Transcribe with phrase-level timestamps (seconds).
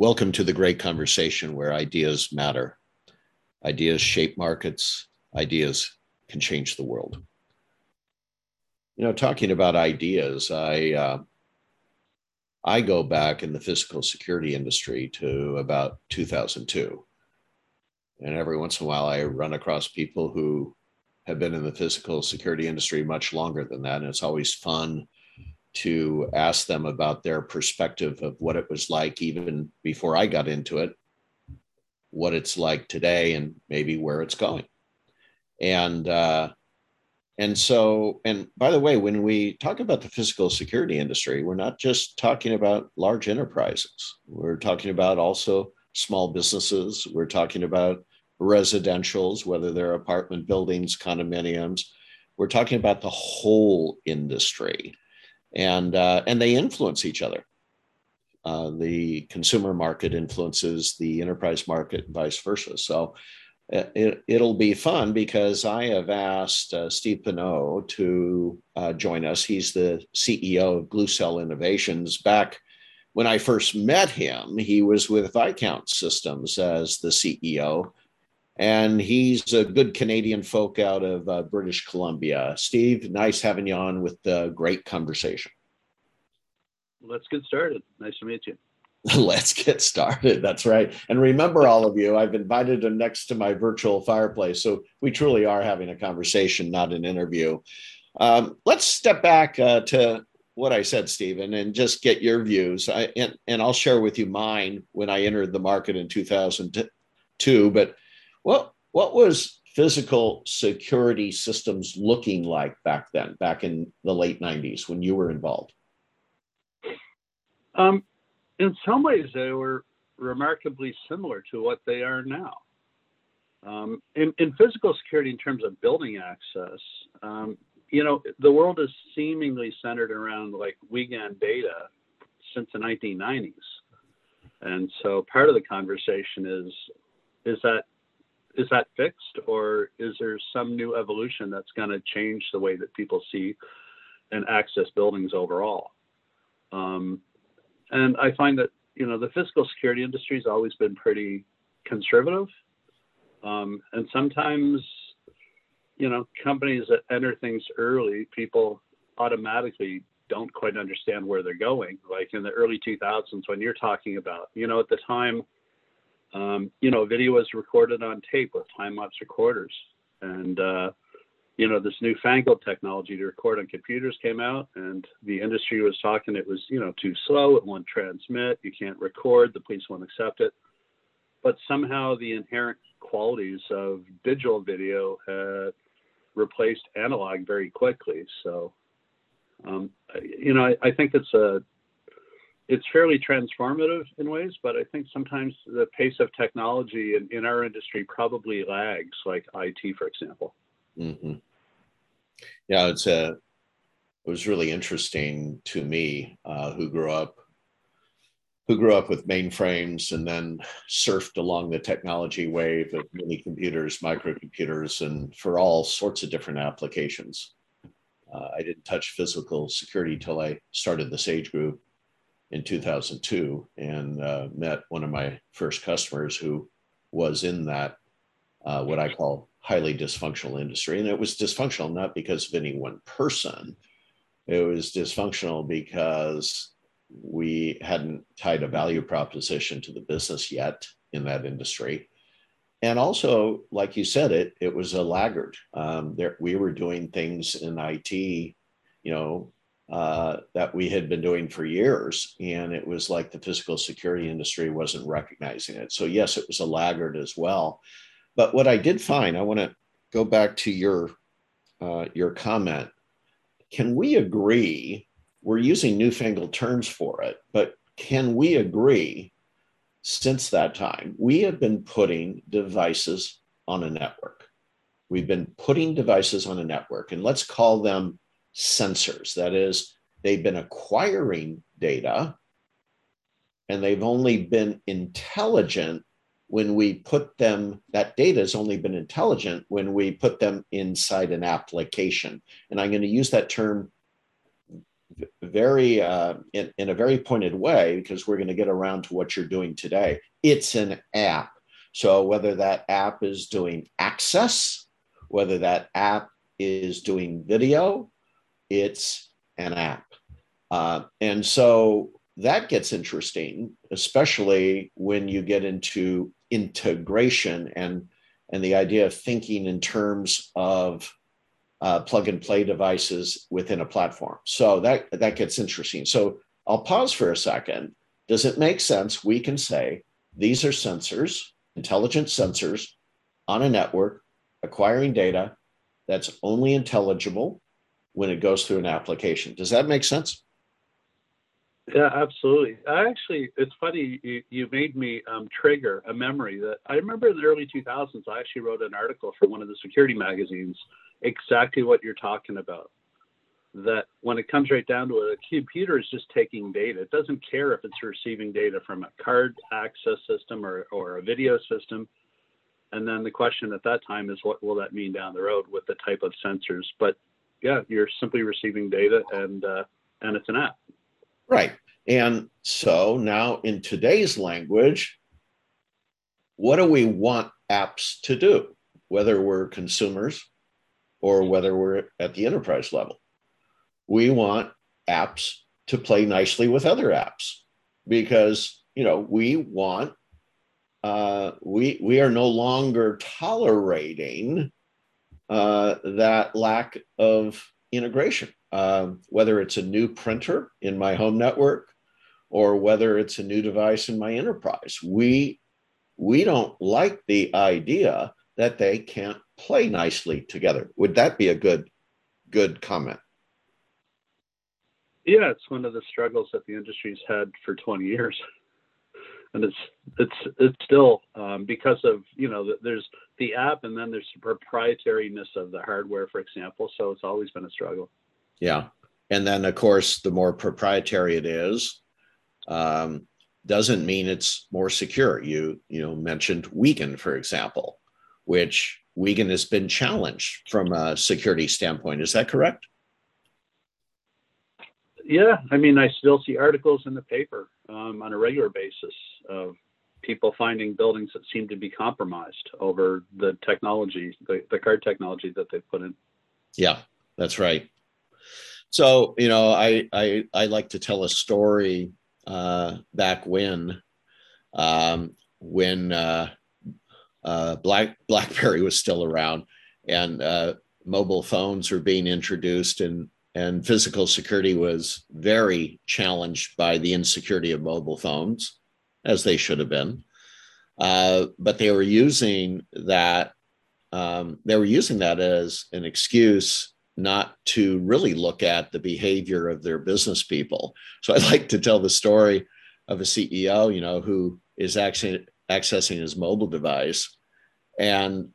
[0.00, 2.78] Welcome to the great conversation where ideas matter.
[3.64, 5.90] Ideas shape markets, ideas
[6.28, 7.20] can change the world.
[8.94, 11.18] You know, talking about ideas, I uh,
[12.64, 17.04] I go back in the physical security industry to about 2002.
[18.20, 20.76] And every once in a while, I run across people who
[21.26, 24.02] have been in the physical security industry much longer than that.
[24.02, 25.08] And it's always fun
[25.82, 30.48] to ask them about their perspective of what it was like even before I got
[30.48, 30.92] into it,
[32.10, 34.64] what it's like today, and maybe where it's going.
[35.60, 36.50] And uh,
[37.38, 41.54] and so, and by the way, when we talk about the physical security industry, we're
[41.54, 44.16] not just talking about large enterprises.
[44.26, 47.06] We're talking about also small businesses.
[47.12, 48.04] We're talking about
[48.40, 51.82] residentials, whether they're apartment buildings, condominiums.
[52.36, 54.94] We're talking about the whole industry
[55.54, 57.44] and uh, and they influence each other.
[58.44, 62.78] Uh, the consumer market influences the enterprise market, and vice versa.
[62.78, 63.14] So
[63.72, 69.26] uh, it, will be fun because I have asked uh, Steve Pineau to uh, join
[69.26, 69.44] us.
[69.44, 72.18] He's the CEO of Gloocel Innovations.
[72.18, 72.58] Back
[73.12, 77.90] when I first met him, he was with Viscount Systems as the CEO
[78.58, 82.54] and he's a good Canadian folk out of uh, British Columbia.
[82.56, 85.52] Steve, nice having you on with the great conversation.
[87.00, 87.82] Let's get started.
[88.00, 88.58] Nice to meet you.
[89.16, 90.42] Let's get started.
[90.42, 90.92] That's right.
[91.08, 94.62] And remember, all of you, I've invited him next to my virtual fireplace.
[94.62, 97.60] So we truly are having a conversation, not an interview.
[98.18, 102.88] Um, let's step back uh, to what I said, Stephen, and just get your views.
[102.88, 107.70] I, and, and I'll share with you mine when I entered the market in 2002.
[107.70, 107.94] But
[108.42, 114.88] what what was physical security systems looking like back then, back in the late 90s
[114.88, 115.72] when you were involved?
[117.76, 118.02] Um,
[118.58, 119.84] in some ways, they were
[120.16, 122.54] remarkably similar to what they are now.
[123.64, 126.80] Um, in, in, physical security, in terms of building access,
[127.22, 127.56] um,
[127.90, 131.88] you know, the world is seemingly centered around like Wiegand data
[132.54, 133.52] since the 1990s.
[134.60, 136.72] And so part of the conversation is,
[137.44, 137.84] is that
[138.58, 142.76] is that fixed or is there some new evolution that's going to change the way
[142.76, 143.54] that people see
[144.32, 145.92] and access buildings overall?
[146.72, 147.20] Um,
[147.92, 151.44] and I find that you know the physical security industry has always been pretty
[151.86, 152.48] conservative,
[153.42, 154.82] um, and sometimes
[155.96, 158.82] you know companies that enter things early, people
[159.16, 161.96] automatically don't quite understand where they're going.
[162.10, 165.42] Like in the early 2000s, when you're talking about, you know, at the time
[166.34, 169.72] um, you know, video was recorded on tape with time lapse recorders.
[170.20, 170.90] And, uh,
[171.56, 175.98] you know, this newfangled technology to record on computers came out, and the industry was
[176.00, 177.56] talking it was, you know, too slow.
[177.56, 178.58] It won't transmit.
[178.62, 179.52] You can't record.
[179.54, 180.52] The police won't accept it.
[181.42, 185.72] But somehow the inherent qualities of digital video had
[186.34, 188.24] replaced analog very quickly.
[188.44, 188.72] So,
[189.66, 189.90] um,
[190.22, 191.62] you know, I, I think it's a
[192.68, 197.46] it's fairly transformative in ways, but I think sometimes the pace of technology in, in
[197.46, 200.54] our industry probably lags, like IT, for example.
[200.98, 201.34] Mm-hmm.
[202.68, 203.36] Yeah, it's a.
[204.26, 207.36] It was really interesting to me, uh, who grew up,
[208.66, 210.58] who grew up with mainframes and then
[210.90, 216.58] surfed along the technology wave of mini computers, microcomputers, and for all sorts of different
[216.58, 217.54] applications.
[218.30, 221.80] Uh, I didn't touch physical security till I started the Sage Group
[222.50, 226.68] in 2002 and uh, met one of my first customers who
[227.12, 227.96] was in that
[228.64, 230.98] uh, what I call highly dysfunctional industry.
[230.98, 233.76] And it was dysfunctional not because of any one person,
[234.46, 236.72] it was dysfunctional because
[237.22, 242.08] we hadn't tied a value proposition to the business yet in that industry.
[242.80, 245.56] And also, like you said, it it was a laggard.
[245.74, 248.54] Um, there, we were doing things in IT, you
[249.04, 249.52] know,
[249.90, 252.36] uh, that we had been doing for years.
[252.40, 255.92] And it was like the physical security industry wasn't recognizing it.
[255.92, 257.80] So, yes, it was a laggard as well.
[258.36, 259.74] But what I did find, I want to
[260.12, 261.10] go back to your
[261.80, 262.88] uh, your comment.
[263.70, 265.06] Can we agree?
[265.42, 269.32] We're using newfangled terms for it, but can we agree?
[270.02, 274.48] Since that time, we have been putting devices on a network.
[275.08, 278.18] We've been putting devices on a network, and let's call them
[278.58, 279.34] sensors.
[279.34, 282.36] That is, they've been acquiring data
[283.68, 286.02] and they've only been intelligent
[286.48, 291.30] when we put them, that data has only been intelligent when we put them inside
[291.30, 292.42] an application.
[292.70, 293.92] And I'm going to use that term
[295.42, 299.14] very uh, in, in a very pointed way because we're going to get around to
[299.14, 300.20] what you're doing today.
[300.42, 301.52] It's an app.
[301.92, 304.86] So whether that app is doing access,
[305.28, 306.28] whether that app
[306.58, 308.10] is doing video,
[308.70, 310.04] it's an app.
[310.70, 318.08] Uh, and so that gets interesting, especially when you get into integration and
[318.50, 321.12] and the idea of thinking in terms of
[321.82, 324.38] uh, plug and play devices within a platform.
[324.44, 326.04] So that that gets interesting.
[326.04, 327.94] So I'll pause for a second.
[328.28, 329.24] Does it make sense?
[329.24, 330.02] We can say
[330.36, 331.42] these are sensors,
[331.76, 332.88] intelligent sensors
[333.46, 334.22] on a network
[334.62, 335.56] acquiring data
[336.06, 337.60] that's only intelligible
[338.18, 339.54] when it goes through an application.
[339.54, 340.42] Does that make sense?
[341.94, 342.76] Yeah, absolutely.
[342.88, 347.28] I actually, it's funny you, you made me um, trigger a memory that I remember
[347.28, 348.24] in the early 2000s.
[348.28, 350.76] I actually wrote an article for one of the security magazines,
[351.22, 352.90] exactly what you're talking about.
[353.72, 357.02] That when it comes right down to it, a computer is just taking data.
[357.02, 361.22] It doesn't care if it's receiving data from a card access system or, or a
[361.22, 362.08] video system.
[362.90, 365.66] And then the question at that time is, what will that mean down the road
[365.70, 366.84] with the type of sensors?
[366.98, 367.16] But
[367.62, 369.84] yeah, you're simply receiving data, and uh,
[370.20, 370.76] and it's an app.
[371.48, 371.72] Right.
[372.06, 375.18] And so now in today's language,
[376.56, 378.68] what do we want apps to do,
[379.08, 380.42] whether we're consumers
[381.20, 383.20] or whether we're at the enterprise level?
[384.06, 384.72] We want
[385.08, 385.52] apps
[385.88, 387.52] to play nicely with other apps
[388.06, 390.12] because, you know, we want,
[391.04, 394.72] uh, we, we are no longer tolerating
[395.48, 401.88] uh, that lack of integration um, whether it's a new printer in my home network
[402.50, 404.98] or whether it's a new device in my enterprise.
[405.04, 405.60] We,
[406.16, 410.90] we don't like the idea that they can't play nicely together.
[410.96, 411.88] Would that be a good,
[412.50, 413.20] good comment?
[415.24, 418.38] Yeah, it's one of the struggles that the industry's had for 20 years.
[419.58, 419.76] And it's
[420.20, 423.04] it's it's still um, because of you know there's
[423.38, 426.88] the app and then there's the proprietariness of the hardware, for example.
[426.96, 428.08] So it's always been a struggle.
[428.60, 428.88] Yeah.
[429.30, 432.02] And then, of course, the more proprietary it is,
[432.68, 433.26] um,
[433.66, 435.42] doesn't mean it's more secure.
[435.42, 437.98] You you know mentioned Wiegand, for example,
[438.44, 442.20] which Wiegand has been challenged from a security standpoint.
[442.20, 442.86] Is that correct?
[445.28, 449.14] Yeah, I mean, I still see articles in the paper um, on a regular basis
[449.46, 449.76] of
[450.22, 455.52] people finding buildings that seem to be compromised over the technology, the, the card technology
[455.54, 456.14] that they put in.
[456.78, 457.00] Yeah,
[457.36, 457.90] that's right.
[458.88, 462.12] So you know, I I I like to tell a story
[462.46, 464.00] uh, back when
[464.72, 466.48] um, when uh,
[467.44, 469.64] uh, Black BlackBerry was still around
[470.08, 476.96] and uh, mobile phones were being introduced and and physical security was very challenged by
[476.96, 478.78] the insecurity of mobile phones,
[479.24, 480.22] as they should have been.
[480.96, 483.52] Uh, but they were using that
[484.12, 489.68] um, they were using that as an excuse not to really look at the behavior
[489.68, 490.94] of their business people.
[491.22, 492.64] So I like to tell the story
[493.08, 497.36] of a CEO, you know, who is actually accessing his mobile device
[497.98, 498.50] and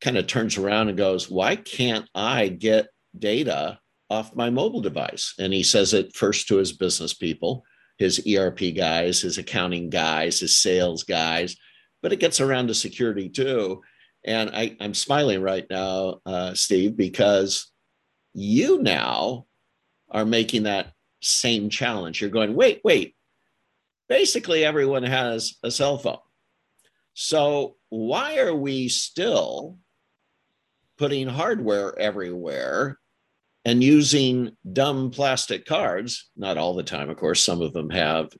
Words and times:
kind 0.00 0.16
of 0.16 0.26
turns 0.26 0.56
around 0.56 0.88
and 0.88 0.96
goes, 0.96 1.30
Why 1.30 1.56
can't 1.56 2.08
I 2.14 2.48
get 2.48 2.88
data 3.16 3.80
off 4.14 4.36
my 4.36 4.50
mobile 4.50 4.80
device? 4.80 5.34
And 5.38 5.52
he 5.52 5.62
says 5.62 5.92
it 5.92 6.14
first 6.16 6.48
to 6.48 6.56
his 6.56 6.72
business 6.72 7.12
people, 7.12 7.64
his 7.98 8.24
ERP 8.26 8.74
guys, 8.74 9.20
his 9.20 9.38
accounting 9.38 9.90
guys, 9.90 10.40
his 10.40 10.56
sales 10.56 11.02
guys, 11.02 11.56
but 12.02 12.12
it 12.12 12.20
gets 12.20 12.40
around 12.40 12.68
to 12.68 12.74
security 12.74 13.28
too. 13.28 13.82
And 14.24 14.50
I, 14.50 14.76
am 14.80 14.94
smiling 14.94 15.42
right 15.42 15.66
now, 15.68 16.20
uh, 16.24 16.54
Steve, 16.54 16.96
because 16.96 17.70
you 18.32 18.82
now 18.82 19.46
are 20.10 20.24
making 20.24 20.62
that 20.62 20.92
same 21.20 21.68
challenge. 21.68 22.20
You're 22.20 22.30
going, 22.30 22.54
wait, 22.54 22.80
wait. 22.84 23.16
Basically, 24.08 24.64
everyone 24.64 25.02
has 25.02 25.54
a 25.62 25.70
cell 25.70 25.98
phone. 25.98 26.18
So, 27.14 27.76
why 27.88 28.38
are 28.38 28.54
we 28.54 28.88
still 28.88 29.78
putting 30.98 31.28
hardware 31.28 31.98
everywhere 31.98 32.98
and 33.64 33.82
using 33.82 34.56
dumb 34.72 35.10
plastic 35.10 35.64
cards? 35.64 36.30
Not 36.36 36.58
all 36.58 36.74
the 36.74 36.82
time, 36.82 37.10
of 37.10 37.16
course, 37.16 37.42
some 37.42 37.62
of 37.62 37.72
them 37.72 37.90
have 37.90 38.30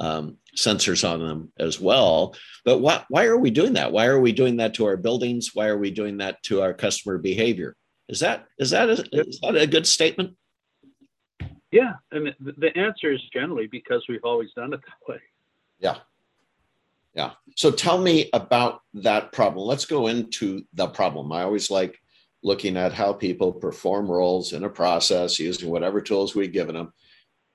um, 0.00 0.38
sensors 0.56 1.08
on 1.08 1.20
them 1.20 1.52
as 1.58 1.80
well. 1.80 2.34
But 2.64 2.78
why, 2.78 3.04
why 3.08 3.26
are 3.26 3.38
we 3.38 3.50
doing 3.50 3.74
that? 3.74 3.92
Why 3.92 4.06
are 4.06 4.20
we 4.20 4.32
doing 4.32 4.56
that 4.56 4.74
to 4.74 4.86
our 4.86 4.96
buildings? 4.96 5.50
Why 5.54 5.68
are 5.68 5.78
we 5.78 5.90
doing 5.90 6.18
that 6.18 6.42
to 6.44 6.62
our 6.62 6.74
customer 6.74 7.18
behavior? 7.18 7.76
Is 8.08 8.20
that 8.20 8.46
is 8.58 8.70
that 8.70 8.90
a, 8.90 8.92
is 9.12 9.40
that 9.40 9.56
a 9.56 9.66
good 9.66 9.86
statement? 9.86 10.36
Yeah, 11.70 11.94
and 12.12 12.34
the 12.38 12.76
answer 12.76 13.12
is 13.12 13.20
generally 13.32 13.66
because 13.66 14.04
we've 14.08 14.24
always 14.24 14.50
done 14.54 14.72
it 14.74 14.80
that 14.80 15.12
way. 15.12 15.20
Yeah. 15.78 15.96
Yeah. 17.14 17.32
So 17.56 17.70
tell 17.70 17.98
me 17.98 18.28
about 18.32 18.82
that 18.94 19.32
problem. 19.32 19.66
Let's 19.66 19.84
go 19.84 20.08
into 20.08 20.64
the 20.74 20.88
problem. 20.88 21.32
I 21.32 21.42
always 21.42 21.70
like 21.70 21.98
looking 22.44 22.76
at 22.76 22.92
how 22.92 23.12
people 23.12 23.52
perform 23.52 24.08
roles 24.08 24.52
in 24.52 24.62
a 24.64 24.68
process 24.68 25.38
using 25.40 25.70
whatever 25.70 26.00
tools 26.00 26.34
we've 26.34 26.52
given 26.52 26.74
them. 26.74 26.92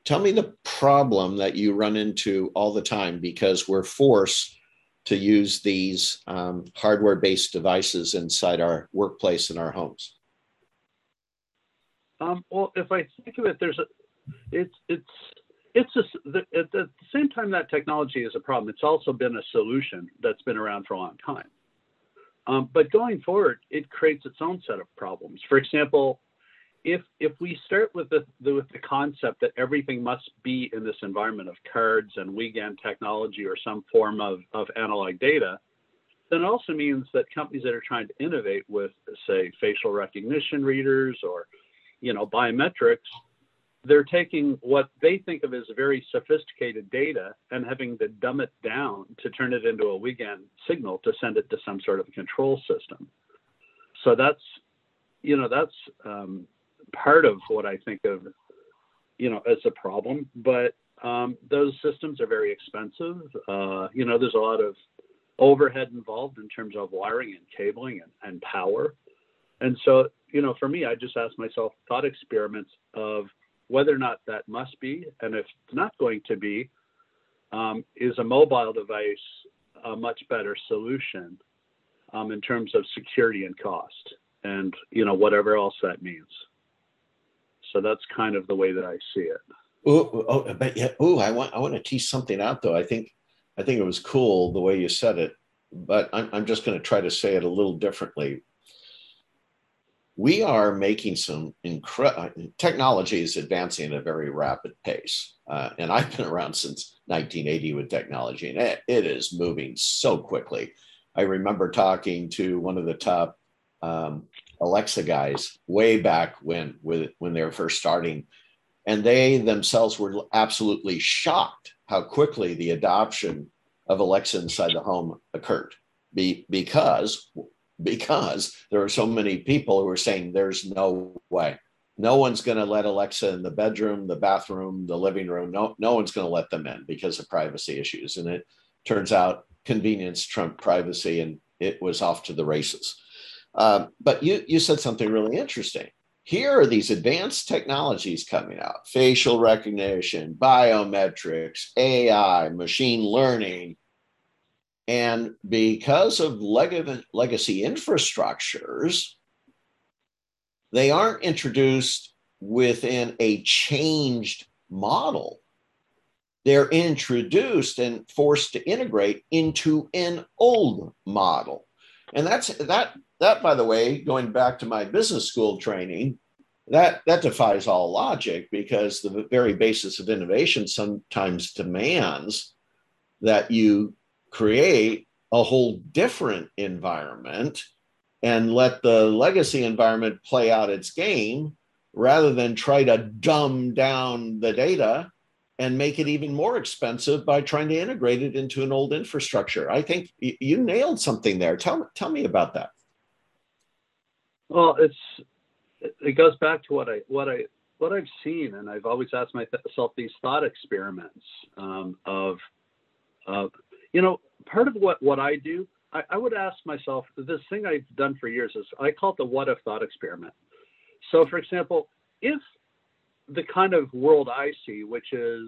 Tell 0.03 0.19
me 0.19 0.31
the 0.31 0.55
problem 0.63 1.38
that 1.38 1.55
you 1.55 1.74
run 1.74 1.96
into 1.96 2.51
all 2.55 2.74
the 2.74 2.81
time 2.81 3.19
because 3.19 3.67
we're 3.67 3.84
forced 3.84 4.58
to 5.05 5.15
use 5.15 5.62
these 5.62 6.22
um, 6.27 6.65
hardware 6.75 7.15
based 7.15 7.53
devices 7.53 8.15
inside 8.15 8.60
our 8.60 8.89
workplace 8.91 9.50
and 9.50 9.60
our 9.60 9.72
homes. 9.72 10.15
Um, 12.19 12.43
well, 12.50 12.72
if 12.75 12.91
I 12.91 13.08
think 13.24 13.38
of 13.38 13.46
it, 13.46 13.58
there's 13.60 13.79
a, 13.79 13.86
it's 14.51 14.74
it's 14.89 15.10
it's 15.75 15.96
a, 15.96 16.01
the, 16.25 16.39
at 16.58 16.72
the 16.72 16.89
same 17.13 17.29
time 17.29 17.51
that 17.51 17.69
technology 17.69 18.24
is 18.24 18.34
a 18.36 18.39
problem. 18.39 18.69
It's 18.69 18.84
also 18.84 19.13
been 19.13 19.38
a 19.38 19.43
solution 19.51 20.08
that's 20.22 20.41
been 20.41 20.58
around 20.58 20.86
for 20.88 20.96
a 20.96 20.98
long 20.98 21.17
time. 21.25 21.48
Um, 22.50 22.68
but 22.74 22.89
going 22.89 23.22
forward, 23.22 23.60
it 23.70 23.88
creates 23.91 24.25
its 24.25 24.38
own 24.41 24.62
set 24.65 24.79
of 24.79 24.88
problems. 24.98 25.39
For 25.48 25.60
example, 25.60 26.20
if 26.84 27.01
if 27.20 27.34
we 27.39 27.60
start 27.68 27.94
with 27.94 28.10
the, 28.10 28.25
the, 28.41 28.56
with 28.56 28.68
the 28.70 28.79
concept 28.79 29.39
that 29.41 29.51
everything 29.56 30.01
must 30.01 30.32
be 30.41 30.72
in 30.74 30.84
this 30.84 30.96
environment 31.03 31.48
of 31.48 31.56
cards 31.72 32.12
and 32.15 32.34
Wiegand 32.34 32.79
technology 32.82 33.46
or 33.46 33.56
some 33.63 33.84
form 33.91 34.20
of, 34.20 34.39
of 34.53 34.65
analog 34.75 35.20
data, 35.20 35.60
then 36.32 36.41
it 36.41 36.46
also 36.46 36.74
means 36.74 37.06
that 37.13 37.25
companies 37.34 37.62
that 37.63 37.74
are 37.75 37.84
trying 37.88 38.08
to 38.08 38.13
innovate 38.20 38.63
with, 38.68 38.91
say, 39.27 39.51
facial 39.62 39.91
recognition 39.91 40.65
readers 40.65 41.20
or, 41.22 41.46
you 42.01 42.13
know, 42.13 42.25
biometrics, 42.25 42.98
they're 43.83 44.03
taking 44.03 44.57
what 44.62 44.89
they 45.01 45.19
think 45.19 45.43
of 45.43 45.53
as 45.53 45.63
very 45.75 46.05
sophisticated 46.12 46.89
data 46.91 47.33
and 47.51 47.65
having 47.65 47.98
to 48.00 48.09
dumb 48.09 48.41
it 48.41 48.51
down 48.63 49.05
to 49.21 49.29
turn 49.29 49.53
it 49.53 49.65
into 49.65 49.88
a 49.88 49.98
Wiegand 49.98 50.41
signal 50.67 51.00
to 51.03 51.13
send 51.21 51.38
it 51.38 51.50
to 51.50 51.57
some 51.65 51.79
sort 51.86 52.00
of 52.00 52.12
control 52.12 52.62
system. 52.67 53.07
So 54.03 54.15
that's, 54.15 54.41
you 55.21 55.38
know, 55.38 55.48
that's 55.48 55.74
um, 56.05 56.45
part 56.93 57.25
of 57.25 57.38
what 57.48 57.65
I 57.65 57.77
think 57.77 58.01
of, 58.05 58.27
you 59.17 59.29
know, 59.29 59.41
as 59.50 59.57
a 59.65 59.71
problem. 59.71 60.29
But 60.36 60.75
um, 61.01 61.38
those 61.50 61.74
systems 61.81 62.19
are 62.19 62.27
very 62.27 62.51
expensive. 62.51 63.21
Uh, 63.48 63.88
you 63.93 64.05
know, 64.05 64.17
there's 64.17 64.33
a 64.36 64.39
lot 64.39 64.62
of 64.62 64.75
overhead 65.38 65.89
involved 65.93 66.38
in 66.38 66.50
terms 66.50 66.75
of 66.75 66.91
wiring 66.91 67.29
and 67.29 67.45
cabling 67.55 68.01
and, 68.01 68.12
and 68.24 68.41
power. 68.41 68.93
And 69.62 69.77
so, 69.86 70.09
you 70.31 70.41
know, 70.41 70.55
for 70.59 70.67
me, 70.67 70.86
I 70.86 70.95
just 70.95 71.15
ask 71.17 71.38
myself 71.38 71.74
thought 71.88 72.05
experiments 72.05 72.71
of 72.93 73.25
whether 73.70 73.94
or 73.94 73.98
not 73.98 74.20
that 74.28 74.48
must 74.48 74.78
be, 74.82 75.06
and 75.22 75.34
if 75.34 75.46
it's 75.46 75.74
not 75.74 75.98
going 75.98 76.22
to 76.28 76.36
be, 76.36 76.70
um, 77.52 77.86
is 77.96 78.18
a 78.18 78.24
mobile 78.24 78.74
device 78.74 79.18
a 79.86 79.96
much 79.96 80.20
better 80.30 80.56
solution 80.68 81.38
um, 82.14 82.32
in 82.32 82.42
terms 82.42 82.74
of 82.76 82.84
security 82.94 83.46
and 83.46 83.58
cost, 83.58 84.16
and 84.44 84.74
you 84.92 85.06
know 85.06 85.14
whatever 85.14 85.56
else 85.56 85.76
that 85.82 86.02
means. 86.02 86.28
So 87.72 87.82
that's 87.82 88.02
kind 88.16 88.36
of 88.36 88.48
the 88.48 88.56
way 88.56 88.72
that 88.72 88.84
I 88.84 88.98
see 89.14 89.22
it. 89.22 89.38
Oh, 89.86 90.26
oh 90.28 90.54
but 90.54 90.76
yeah. 90.76 90.90
Oh, 91.00 91.20
I 91.20 91.32
want 91.32 91.54
I 91.54 91.60
want 91.60 91.76
to 91.76 91.82
tease 91.82 92.10
something 92.10 92.42
out 92.42 92.62
though. 92.62 92.76
I 92.76 92.84
think 92.84 93.14
I 93.58 93.64
think 93.64 93.80
it 93.80 93.86
was 93.86 94.00
cool 94.00 94.52
the 94.52 94.60
way 94.60 94.80
you 94.80 94.90
said 94.90 95.20
it, 95.20 95.34
but 95.72 96.10
I'm 96.14 96.30
I'm 96.34 96.46
just 96.46 96.66
going 96.66 96.78
to 96.78 96.84
try 96.84 97.02
to 97.02 97.12
say 97.12 97.36
it 97.36 97.44
a 97.44 97.50
little 97.50 97.78
differently. 97.78 98.44
We 100.20 100.44
are 100.44 100.76
making 100.76 101.16
some 101.16 101.56
incredible 101.64 102.52
technology 102.58 103.22
is 103.22 103.38
advancing 103.38 103.94
at 103.94 104.00
a 104.00 104.02
very 104.02 104.30
rapid 104.30 104.74
pace, 104.84 105.36
uh, 105.50 105.70
and 105.80 105.90
I've 105.90 106.18
been 106.18 106.26
around 106.26 106.56
since 106.56 107.00
1980 107.06 107.74
with 107.76 107.90
technology, 107.90 108.50
and 108.50 108.58
it, 108.58 108.82
it 108.86 109.06
is 109.06 109.40
moving 109.40 109.78
so 109.78 110.18
quickly. 110.18 110.74
I 111.16 111.22
remember 111.22 111.72
talking 111.72 112.30
to 112.32 112.60
one 112.60 112.78
of 112.78 112.84
the 112.84 112.96
top 112.96 113.40
um, 113.82 114.24
Alexa 114.60 115.04
guys 115.04 115.58
way 115.68 116.02
back 116.02 116.36
when 116.42 116.76
when 116.82 117.34
they 117.34 117.42
were 117.42 117.54
first 117.54 117.80
starting, 117.80 118.28
and 118.86 119.06
they 119.06 119.38
themselves 119.38 119.98
were 119.98 120.24
absolutely 120.34 121.00
shocked 121.00 121.76
how 121.86 122.02
quickly 122.02 122.56
the 122.56 122.72
adoption 122.72 123.50
of 123.88 124.02
Alexa 124.02 124.40
inside 124.40 124.74
the 124.74 124.82
home 124.82 125.22
occurred. 125.34 125.76
Be, 126.14 126.46
because 126.50 127.32
because 127.81 128.55
there 128.71 128.81
are 128.81 128.89
so 128.89 129.05
many 129.05 129.38
people 129.38 129.81
who 129.81 129.88
are 129.89 129.98
saying 129.98 130.31
there's 130.31 130.65
no 130.65 131.21
way. 131.29 131.59
No 131.98 132.15
one's 132.15 132.41
going 132.41 132.57
to 132.57 132.65
let 132.65 132.86
Alexa 132.86 133.29
in 133.29 133.43
the 133.43 133.51
bedroom, 133.51 134.07
the 134.07 134.15
bathroom, 134.15 134.88
the 134.88 134.98
living 134.98 135.27
room. 135.27 135.51
No, 135.51 135.75
no 135.79 135.95
one's 135.95 136.12
going 136.12 136.25
to 136.25 136.31
let 136.31 136.50
them 136.50 136.65
in 136.65 136.86
because 136.88 137.19
of 137.19 137.27
privacy 137.27 137.79
issues. 137.79 138.17
And 138.17 138.29
it 138.29 138.45
turns 138.86 139.12
out 139.12 139.43
convenience 139.65 140.25
trumped 140.25 140.62
privacy, 140.62 141.19
and 141.19 141.39
it 141.59 141.81
was 141.81 142.01
off 142.01 142.24
to 142.24 142.33
the 142.33 142.45
races. 142.45 142.95
Um, 143.55 143.89
but 144.00 144.24
you, 144.24 144.43
you 144.48 144.59
said 144.59 144.79
something 144.79 145.12
really 145.12 145.38
interesting. 145.38 145.89
Here 146.24 146.51
are 146.59 146.67
these 146.67 146.91
advanced 146.91 147.48
technologies 147.48 148.24
coming 148.24 148.59
out 148.59 148.88
facial 148.88 149.39
recognition, 149.39 150.36
biometrics, 150.36 151.71
AI, 151.75 152.50
machine 152.50 153.01
learning. 153.03 153.77
And 154.89 155.36
because 155.48 156.19
of 156.19 156.41
leg- 156.41 157.03
legacy 157.13 157.62
infrastructures, 157.62 159.10
they 160.72 160.89
aren't 160.89 161.22
introduced 161.22 162.12
within 162.39 163.15
a 163.19 163.43
changed 163.43 164.48
model. 164.67 165.41
They're 166.43 166.69
introduced 166.69 167.77
and 167.77 168.10
forced 168.10 168.53
to 168.53 168.67
integrate 168.67 169.25
into 169.29 169.89
an 169.93 170.25
old 170.39 170.91
model. 171.05 171.67
And 172.15 172.25
that's 172.25 172.48
that 172.48 172.93
that, 173.19 173.43
by 173.43 173.53
the 173.53 173.65
way, 173.65 174.00
going 174.00 174.31
back 174.31 174.58
to 174.60 174.65
my 174.65 174.86
business 174.86 175.27
school 175.27 175.60
training, 175.60 176.17
that 176.69 177.03
that 177.05 177.22
defies 177.22 177.67
all 177.67 177.91
logic 177.91 178.50
because 178.51 179.01
the 179.01 179.27
very 179.29 179.53
basis 179.53 180.00
of 180.00 180.10
innovation 180.10 180.67
sometimes 180.67 181.53
demands 181.53 182.55
that 183.22 183.51
you 183.51 183.93
create 184.31 185.07
a 185.31 185.43
whole 185.43 185.77
different 185.91 186.50
environment 186.57 187.63
and 188.21 188.53
let 188.53 188.81
the 188.81 189.05
legacy 189.05 189.63
environment 189.63 190.19
play 190.24 190.51
out 190.51 190.69
its 190.69 190.91
game 190.91 191.55
rather 191.93 192.33
than 192.33 192.55
try 192.55 192.83
to 192.83 192.98
dumb 192.98 193.74
down 193.74 194.39
the 194.39 194.53
data 194.53 195.09
and 195.57 195.77
make 195.77 196.00
it 196.00 196.07
even 196.07 196.33
more 196.33 196.57
expensive 196.57 197.25
by 197.25 197.41
trying 197.41 197.67
to 197.67 197.77
integrate 197.77 198.21
it 198.21 198.36
into 198.36 198.63
an 198.63 198.71
old 198.71 198.93
infrastructure. 198.93 199.69
I 199.69 199.81
think 199.81 200.09
you 200.19 200.57
nailed 200.57 201.00
something 201.00 201.38
there. 201.39 201.57
Tell, 201.57 201.89
tell 201.95 202.09
me 202.09 202.24
about 202.24 202.53
that. 202.53 202.69
Well, 204.48 204.77
it's 204.79 204.95
it 206.01 206.13
goes 206.13 206.36
back 206.38 206.63
to 206.63 206.74
what 206.74 206.89
I 206.89 207.01
what 207.07 207.29
I 207.29 207.45
what 207.77 207.93
I've 207.93 208.07
seen, 208.24 208.55
and 208.55 208.69
I've 208.69 208.86
always 208.86 209.09
asked 209.13 209.36
myself 209.36 209.91
these 209.95 210.12
thought 210.21 210.43
experiments 210.43 211.24
um, 211.55 211.98
of 212.05 212.38
of 213.27 213.51
you 213.93 214.01
know 214.01 214.19
part 214.46 214.67
of 214.67 214.75
what 214.75 215.01
what 215.01 215.19
I 215.19 215.36
do. 215.36 215.67
I, 215.91 216.03
I 216.12 216.17
would 216.17 216.34
ask 216.34 216.58
myself 216.65 217.05
this 217.17 217.41
thing 217.50 217.65
I've 217.65 217.86
done 217.96 218.15
for 218.19 218.27
years 218.27 218.51
is 218.55 218.65
I 218.79 218.91
call 218.91 219.12
it 219.12 219.17
the 219.17 219.25
what 219.25 219.50
if 219.50 219.58
thought 219.65 219.81
experiment. 219.81 220.34
So, 221.12 221.25
for 221.27 221.38
example, 221.38 221.89
if 222.22 222.39
the 223.27 223.43
kind 223.51 223.74
of 223.74 223.91
world 223.93 224.29
I 224.31 224.51
see, 224.65 224.84
which 224.84 225.13
is 225.13 225.48